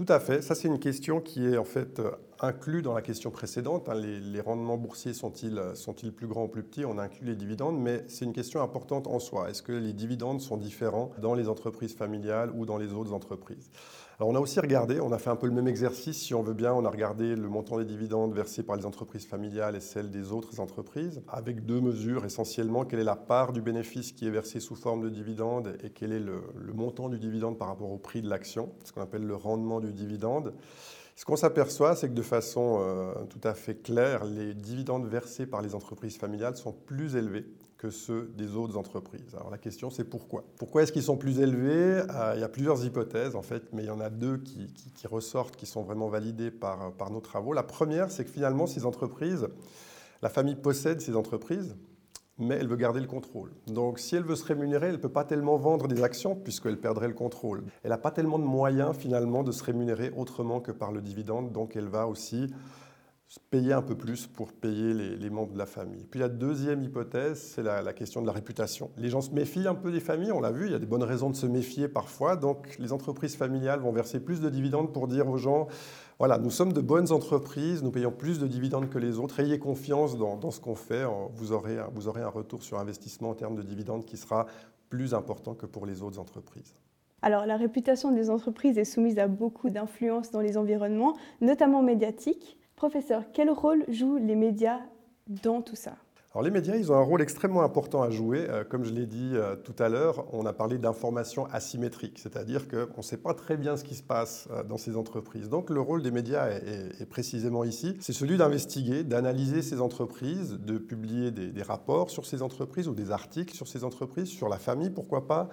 Tout 0.00 0.10
à 0.10 0.18
fait. 0.18 0.40
Ça, 0.40 0.54
c'est 0.54 0.66
une 0.66 0.78
question 0.78 1.20
qui 1.20 1.44
est 1.44 1.58
en 1.58 1.64
fait 1.64 2.00
euh, 2.00 2.12
inclue 2.40 2.80
dans 2.80 2.94
la 2.94 3.02
question 3.02 3.30
précédente. 3.30 3.90
Hein. 3.90 3.94
Les, 3.94 4.40
rendements 4.40 4.78
boursiers 4.78 5.12
sont-ils 5.12 5.58
euh, 5.58 5.74
sont 5.74 5.92
plus 5.92 6.26
grands 6.26 6.44
ou 6.44 6.48
plus 6.48 6.62
petits? 6.62 6.86
On 6.86 6.96
a 6.96 7.02
inclus 7.02 7.26
les 7.26 7.36
dividendes, 7.36 7.78
mais 7.78 8.04
c'est 8.08 8.24
une 8.24 8.32
question 8.32 8.62
importante 8.62 9.06
en 9.06 9.18
soi. 9.18 9.50
Est-ce 9.50 9.62
que 9.62 9.72
les 9.72 9.92
dividendes 9.92 10.40
sont 10.40 10.56
différents 10.56 11.12
dans 11.20 11.34
les 11.34 11.50
entreprises 11.50 11.94
familiales 11.94 12.50
ou 12.54 12.64
dans 12.64 12.78
les 12.78 12.94
autres 12.94 13.12
entreprises? 13.12 13.70
On 14.26 14.34
a 14.34 14.40
aussi 14.40 14.60
regardé, 14.60 15.00
on 15.00 15.12
a 15.12 15.18
fait 15.18 15.30
un 15.30 15.36
peu 15.36 15.46
le 15.46 15.52
même 15.52 15.68
exercice 15.68 16.18
si 16.18 16.34
on 16.34 16.42
veut 16.42 16.54
bien, 16.54 16.72
on 16.74 16.84
a 16.84 16.90
regardé 16.90 17.34
le 17.34 17.48
montant 17.48 17.78
des 17.78 17.84
dividendes 17.84 18.34
versés 18.34 18.62
par 18.62 18.76
les 18.76 18.84
entreprises 18.84 19.26
familiales 19.26 19.76
et 19.76 19.80
celles 19.80 20.10
des 20.10 20.32
autres 20.32 20.60
entreprises, 20.60 21.22
avec 21.28 21.64
deux 21.64 21.80
mesures 21.80 22.24
essentiellement, 22.24 22.84
quelle 22.84 23.00
est 23.00 23.04
la 23.04 23.16
part 23.16 23.52
du 23.52 23.62
bénéfice 23.62 24.12
qui 24.12 24.26
est 24.26 24.30
versé 24.30 24.60
sous 24.60 24.76
forme 24.76 25.02
de 25.02 25.08
dividende 25.08 25.76
et 25.82 25.90
quel 25.90 26.12
est 26.12 26.20
le, 26.20 26.42
montant 26.74 27.08
du 27.08 27.18
dividende 27.18 27.58
par 27.58 27.68
rapport 27.68 27.90
au 27.90 27.98
prix 27.98 28.20
de 28.20 28.28
l'action, 28.28 28.72
ce 28.84 28.92
qu'on 28.92 29.00
appelle 29.00 29.26
le 29.26 29.36
rendement 29.36 29.80
du 29.80 29.92
dividende. 29.92 30.54
Ce 31.16 31.24
qu'on 31.24 31.36
s'aperçoit, 31.36 31.96
c'est 31.96 32.08
que 32.08 32.14
de 32.14 32.22
façon 32.22 32.78
euh, 32.80 33.12
tout 33.28 33.40
à 33.44 33.54
fait 33.54 33.74
claire, 33.74 34.24
les 34.24 34.54
dividendes 34.54 35.06
versés 35.06 35.46
par 35.46 35.60
les 35.60 35.74
entreprises 35.74 36.16
familiales 36.16 36.56
sont 36.56 36.72
plus 36.72 37.16
élevés 37.16 37.46
que 37.80 37.88
ceux 37.88 38.30
des 38.36 38.56
autres 38.56 38.76
entreprises. 38.76 39.34
Alors 39.34 39.50
la 39.50 39.56
question 39.56 39.88
c'est 39.88 40.04
pourquoi? 40.04 40.44
Pourquoi 40.58 40.82
est-ce 40.82 40.92
qu'ils 40.92 41.02
sont 41.02 41.16
plus 41.16 41.40
élevés? 41.40 42.02
Euh, 42.10 42.34
Il 42.34 42.40
y 42.40 42.44
a 42.44 42.48
plusieurs 42.50 42.84
hypothèses 42.84 43.34
en 43.34 43.40
fait, 43.40 43.72
mais 43.72 43.84
il 43.84 43.86
y 43.86 43.90
en 43.90 44.00
a 44.00 44.10
deux 44.10 44.36
qui, 44.36 45.06
ressortent, 45.06 45.56
qui 45.56 45.64
sont 45.64 45.82
vraiment 45.82 46.08
validées 46.08 46.50
par, 46.50 46.92
par 46.92 47.10
nos 47.10 47.20
travaux. 47.20 47.54
La 47.54 47.62
première, 47.62 48.10
c'est 48.10 48.26
que 48.26 48.30
finalement 48.30 48.66
ces 48.66 48.84
entreprises, 48.84 49.48
la 50.20 50.28
famille 50.28 50.56
possède 50.56 51.00
ces 51.00 51.16
entreprises, 51.16 51.74
mais 52.36 52.56
elle 52.56 52.68
veut 52.68 52.76
garder 52.76 53.00
le 53.00 53.06
contrôle. 53.06 53.50
Donc 53.66 53.98
si 53.98 54.14
elle 54.14 54.24
veut 54.24 54.36
se 54.36 54.44
rémunérer, 54.44 54.88
elle 54.88 54.96
ne 54.96 54.98
peut 54.98 55.08
pas 55.08 55.24
tellement 55.24 55.56
vendre 55.56 55.88
des 55.88 56.02
actions 56.02 56.36
puisqu'elle 56.36 56.78
perdrait 56.78 57.08
le 57.08 57.14
contrôle. 57.14 57.64
Elle 57.82 57.90
n'a 57.90 57.98
pas 57.98 58.10
tellement 58.10 58.38
de 58.38 58.44
moyens 58.44 58.94
finalement 58.94 59.42
de 59.42 59.52
se 59.52 59.64
rémunérer 59.64 60.12
autrement 60.14 60.60
que 60.60 60.72
par 60.72 60.92
le 60.92 61.00
dividende, 61.00 61.50
donc 61.50 61.76
elle 61.76 61.88
va 61.88 62.06
aussi 62.06 62.52
payer 63.38 63.72
un 63.72 63.82
peu 63.82 63.94
plus 63.94 64.26
pour 64.26 64.52
payer 64.52 64.92
les, 64.92 65.30
membres 65.30 65.52
de 65.52 65.58
la 65.58 65.66
famille. 65.66 66.04
Puis 66.10 66.18
la 66.18 66.28
deuxième 66.28 66.82
hypothèse, 66.82 67.40
c'est 67.40 67.62
la, 67.62 67.92
question 67.92 68.22
de 68.22 68.26
la 68.26 68.32
réputation. 68.32 68.90
Les 68.96 69.08
gens 69.08 69.20
se 69.20 69.30
méfient 69.30 69.68
un 69.68 69.74
peu 69.76 69.92
des 69.92 70.00
familles, 70.00 70.32
on 70.32 70.40
l'a 70.40 70.50
vu, 70.50 70.66
il 70.66 70.72
y 70.72 70.74
a 70.74 70.80
des 70.80 70.86
bonnes 70.86 71.04
raisons 71.04 71.30
de 71.30 71.36
se 71.36 71.46
méfier 71.46 71.86
parfois, 71.86 72.34
donc 72.34 72.76
les 72.78 72.92
entreprises 72.92 73.36
familiales 73.36 73.80
vont 73.80 73.92
verser 73.92 74.18
plus 74.18 74.40
de 74.40 74.50
dividendes 74.50 74.92
pour 74.92 75.06
dire 75.06 75.28
aux 75.28 75.36
gens, 75.36 75.68
voilà, 76.18 76.38
nous 76.38 76.50
sommes 76.50 76.72
de 76.72 76.80
bonnes 76.80 77.12
entreprises, 77.12 77.84
nous 77.84 77.92
payons 77.92 78.10
plus 78.10 78.40
de 78.40 78.48
dividendes 78.48 78.88
que 78.88 78.98
les 78.98 79.18
autres, 79.18 79.38
ayez 79.38 79.60
confiance 79.60 80.18
dans, 80.18 80.50
ce 80.50 80.58
qu'on 80.58 80.74
fait, 80.74 81.04
vous 81.34 81.52
aurez, 81.52 81.78
vous 81.94 82.08
aurez 82.08 82.22
un 82.22 82.28
retour 82.28 82.64
sur 82.64 82.80
investissement 82.80 83.30
en 83.30 83.34
termes 83.34 83.54
de 83.54 83.62
dividendes 83.62 84.04
qui 84.04 84.16
sera 84.16 84.46
plus 84.88 85.14
important 85.14 85.54
que 85.54 85.66
pour 85.66 85.86
les 85.86 86.02
autres 86.02 86.18
entreprises. 86.18 86.74
Alors, 87.22 87.46
la 87.46 87.56
réputation 87.56 88.12
des 88.12 88.30
entreprises 88.30 88.78
est 88.78 88.84
soumise 88.84 89.18
à 89.18 89.28
beaucoup 89.28 89.70
d'influences 89.70 90.30
dans 90.30 90.40
les 90.40 90.56
environnements, 90.56 91.16
notamment 91.40 91.82
médiatiques. 91.82 92.56
Professeur, 92.80 93.24
quel 93.34 93.50
rôle 93.50 93.84
jouent 93.88 94.16
les 94.16 94.34
médias 94.34 94.80
dans 95.28 95.60
tout 95.60 95.76
ça? 95.76 95.96
Alors 96.32 96.44
les 96.44 96.50
médias, 96.50 96.76
ils 96.76 96.90
ont 96.90 96.94
un 96.94 97.02
rôle 97.02 97.20
extrêmement 97.20 97.62
important 97.62 98.02
à 98.02 98.08
jouer. 98.08 98.46
Euh, 98.48 98.62
comme 98.62 98.84
je 98.84 98.92
l'ai 98.92 99.04
dit 99.04 99.32
euh, 99.34 99.56
tout 99.56 99.74
à 99.80 99.88
l'heure, 99.88 100.24
on 100.32 100.46
a 100.46 100.52
parlé 100.52 100.78
d'information 100.78 101.46
asymétrique, 101.46 102.20
c'est-à-dire 102.20 102.68
qu'on 102.68 102.98
ne 102.98 103.02
sait 103.02 103.16
pas 103.16 103.34
très 103.34 103.56
bien 103.56 103.76
ce 103.76 103.82
qui 103.82 103.96
se 103.96 104.02
passe 104.02 104.48
euh, 104.52 104.62
dans 104.62 104.78
ces 104.78 104.96
entreprises. 104.96 105.48
Donc 105.48 105.68
le 105.68 105.80
rôle 105.80 106.02
des 106.02 106.12
médias 106.12 106.48
est, 106.48 107.04
précisément 107.10 107.64
ici, 107.64 107.96
c'est 108.00 108.12
celui 108.12 108.38
d'investiguer, 108.38 109.02
d'analyser 109.02 109.60
ces 109.60 109.80
entreprises, 109.80 110.52
de 110.52 110.78
publier 110.78 111.32
des, 111.32 111.62
rapports 111.62 112.08
sur 112.08 112.24
ces 112.24 112.40
entreprises 112.40 112.88
ou 112.88 112.94
des 112.94 113.10
articles 113.10 113.54
sur 113.54 113.68
ces 113.68 113.84
entreprises, 113.84 114.28
sur 114.28 114.48
la 114.48 114.58
famille, 114.58 114.88
pourquoi 114.88 115.26
pas, 115.26 115.50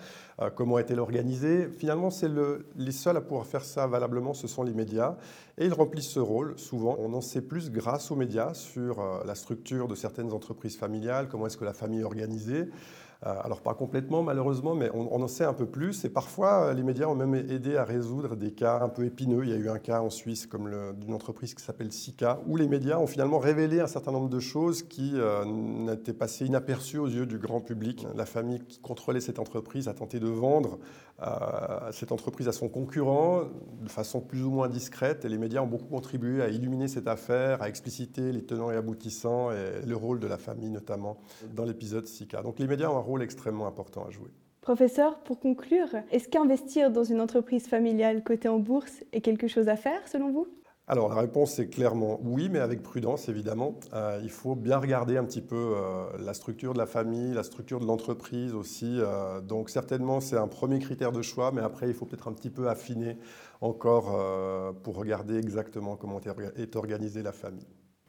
comment 0.55 0.79
est-elle 0.79 0.99
organisée. 0.99 1.67
Finalement, 1.69 2.09
c'est 2.09 2.29
le, 2.29 2.67
les 2.77 2.93
seuls 2.93 3.17
à 3.17 3.21
pouvoir 3.21 3.45
faire 3.45 3.65
ça 3.65 3.87
valablement, 3.87 4.33
ce 4.33 4.47
sont 4.47 4.63
les 4.63 4.73
médias. 4.73 5.17
Et 5.57 5.65
ils 5.65 5.73
remplissent 5.73 6.11
ce 6.11 6.19
rôle, 6.19 6.57
souvent. 6.59 6.95
On 6.99 7.13
en 7.13 7.21
sait 7.21 7.41
plus 7.41 7.71
grâce 7.71 8.11
aux 8.11 8.15
médias 8.15 8.53
sur 8.53 9.23
la 9.25 9.33
structure 9.33 9.87
de 9.87 9.95
certaines 9.95 10.31
entreprises 10.31 10.77
familiale, 10.77 11.29
comment 11.29 11.47
est-ce 11.47 11.57
que 11.57 11.65
la 11.65 11.73
famille 11.73 12.01
est 12.01 12.03
organisée. 12.03 12.65
Euh, 13.25 13.33
alors 13.43 13.61
pas 13.61 13.73
complètement 13.73 14.21
malheureusement, 14.21 14.75
mais 14.75 14.91
on, 14.93 15.21
en 15.21 15.27
sait 15.27 15.43
un 15.43 15.53
peu 15.53 15.65
plus. 15.65 16.05
Et 16.05 16.09
parfois, 16.09 16.67
euh, 16.67 16.73
les 16.73 16.83
médias 16.83 17.07
ont 17.07 17.15
même 17.15 17.33
aidé 17.33 17.75
à 17.75 17.83
résoudre 17.83 18.35
des 18.35 18.51
cas 18.51 18.79
un 18.81 18.89
peu 18.89 19.05
épineux. 19.05 19.43
Il 19.43 19.49
y 19.49 19.53
a 19.53 19.57
eu 19.57 19.69
un 19.69 19.79
cas 19.79 20.01
en 20.01 20.09
Suisse 20.09 20.45
comme 20.45 20.69
d'une 20.99 21.13
entreprise 21.13 21.55
qui 21.55 21.63
s'appelle 21.63 21.91
Sika, 21.91 22.39
où 22.45 22.57
les 22.57 22.67
médias 22.67 22.99
ont 22.99 23.07
finalement 23.07 23.39
révélé 23.39 23.79
un 23.79 23.87
certain 23.87 24.11
nombre 24.11 24.29
de 24.29 24.39
choses 24.39 24.83
qui 24.83 25.13
euh, 25.15 25.45
n'étaient 25.45 26.13
passées 26.13 26.45
inaperçues 26.45 26.99
aux 26.99 27.07
yeux 27.07 27.25
du 27.25 27.39
grand 27.39 27.59
public. 27.59 28.05
La 28.15 28.25
famille 28.25 28.59
qui 28.67 28.79
contrôlait 28.79 29.21
cette 29.21 29.39
entreprise 29.39 29.87
a 29.87 29.93
tenté 29.93 30.19
de 30.19 30.27
vendre 30.27 30.79
cette 31.91 32.11
entreprise 32.11 32.47
à 32.47 32.51
son 32.51 32.69
concurrent 32.69 33.45
de 33.81 33.89
façon 33.89 34.21
plus 34.21 34.43
ou 34.43 34.51
moins 34.51 34.69
discrète. 34.69 35.25
Et 35.25 35.29
les 35.29 35.39
médias 35.39 35.61
ont 35.61 35.67
beaucoup 35.67 35.87
contribué 35.87 36.43
à 36.43 36.49
illuminer 36.49 36.87
cette 36.87 37.07
affaire, 37.07 37.59
à 37.63 37.69
expliciter 37.69 38.31
les 38.31 38.43
tenants 38.43 38.69
et 38.69 38.75
aboutissants 38.75 39.49
et 39.49 39.83
le 39.83 39.95
rôle 39.95 40.19
de 40.19 40.27
la 40.27 40.37
famille 40.37 40.69
notamment 40.69 41.17
dans 41.55 41.65
l'épisode 41.65 42.05
Sika. 42.05 42.43
Donc 42.43 42.59
les 42.59 42.67
médias 42.67 42.89
ont 42.89 42.99
rôle 43.07 43.23
extrêmement 43.23 43.67
important 43.67 44.05
à 44.05 44.11
jouer. 44.11 44.29
Professeur, 44.61 45.19
pour 45.19 45.39
conclure, 45.39 45.87
est-ce 46.11 46.27
qu'investir 46.27 46.91
dans 46.91 47.05
une 47.05 47.21
entreprise 47.21 47.67
familiale 47.67 48.23
cotée 48.23 48.49
en 48.49 48.59
bourse 48.59 49.03
est 49.13 49.21
quelque 49.21 49.47
chose 49.47 49.69
à 49.69 49.77
faire 49.77 50.05
selon 50.07 50.31
vous? 50.31 50.47
Alors 50.89 51.09
la 51.09 51.15
réponse 51.15 51.59
est 51.59 51.67
clairement 51.67 52.17
oui, 52.23 52.47
mais 52.47 52.59
avec 52.59 52.81
prudence 52.81 53.27
évidemment. 53.27 53.75
Euh, 53.93 54.21
il 54.23 54.29
faut 54.29 54.55
bien 54.55 54.77
regarder 54.77 55.17
un 55.17 55.25
petit 55.25 55.41
peu 55.41 55.73
euh, 55.75 56.05
la 56.17 56.33
structure 56.33 56.71
de 56.71 56.77
la 56.77 56.85
famille, 56.85 57.33
la 57.33 57.43
structure 57.43 57.81
de 57.81 57.85
l'entreprise 57.85 58.53
aussi. 58.53 58.97
Euh, 58.99 59.41
donc 59.41 59.69
certainement 59.69 60.21
c'est 60.21 60.37
un 60.37 60.47
premier 60.47 60.79
critère 60.79 61.11
de 61.11 61.21
choix, 61.21 61.51
mais 61.51 61.61
après 61.61 61.89
il 61.89 61.93
faut 61.93 62.05
peut-être 62.05 62.29
un 62.29 62.33
petit 62.33 62.49
peu 62.49 62.69
affiner 62.69 63.17
encore 63.59 64.17
pour 64.83 64.95
regarder 64.95 65.37
exactement 65.37 65.95
comment 65.95 66.21
est 66.55 66.75
organisée 66.75 67.23
la 67.23 67.31
famille. 67.31 67.65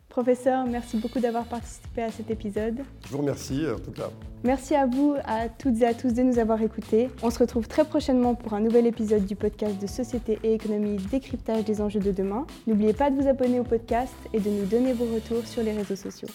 Professeur, 0.09 0.65
merci 0.67 0.97
beaucoup 0.97 1.21
d'avoir 1.21 1.45
participé 1.45 2.03
à 2.03 2.11
cet 2.11 2.31
épisode. 2.31 2.81
Je 3.05 3.09
vous 3.13 3.19
remercie 3.19 3.65
euh, 3.65 3.77
en 3.77 3.79
tout 3.79 3.93
cas. 3.93 4.11
Merci 4.43 4.75
à 4.75 4.87
vous, 4.87 5.15
à 5.25 5.49
toutes 5.49 5.81
et 5.83 5.87
à 5.87 5.93
tous 5.93 6.15
de 6.15 6.23
nous 6.23 6.39
avoir 6.39 6.63
écoutés. 6.63 7.11
On 7.23 7.31
se 7.31 7.39
retrouve 7.39 7.69
très 7.69 7.85
prochainement 7.85 8.35
pour 8.35 8.55
un 8.55 8.61
nouvel 8.61 8.87
épisode 8.87 9.27
du 9.27 9.37
podcast 9.37 9.81
de 9.81 9.87
Société 9.87 10.39
et 10.43 10.55
Économie 10.55 10.97
Décryptage 10.97 11.65
des 11.65 11.81
enjeux 11.83 12.01
de 12.01 12.13
demain. 12.13 12.47
N'oubliez 12.67 12.95
pas 12.95 13.11
de 13.11 13.21
vous 13.21 13.29
abonner 13.29 13.61
au 13.61 13.65
podcast 13.65 14.15
et 14.33 14.41
de 14.41 14.49
nous 14.49 14.65
donner 14.65 14.95
vos 14.95 15.07
retours 15.15 15.47
sur 15.47 15.63
les 15.63 15.73
réseaux 15.73 15.97
sociaux. 15.97 16.29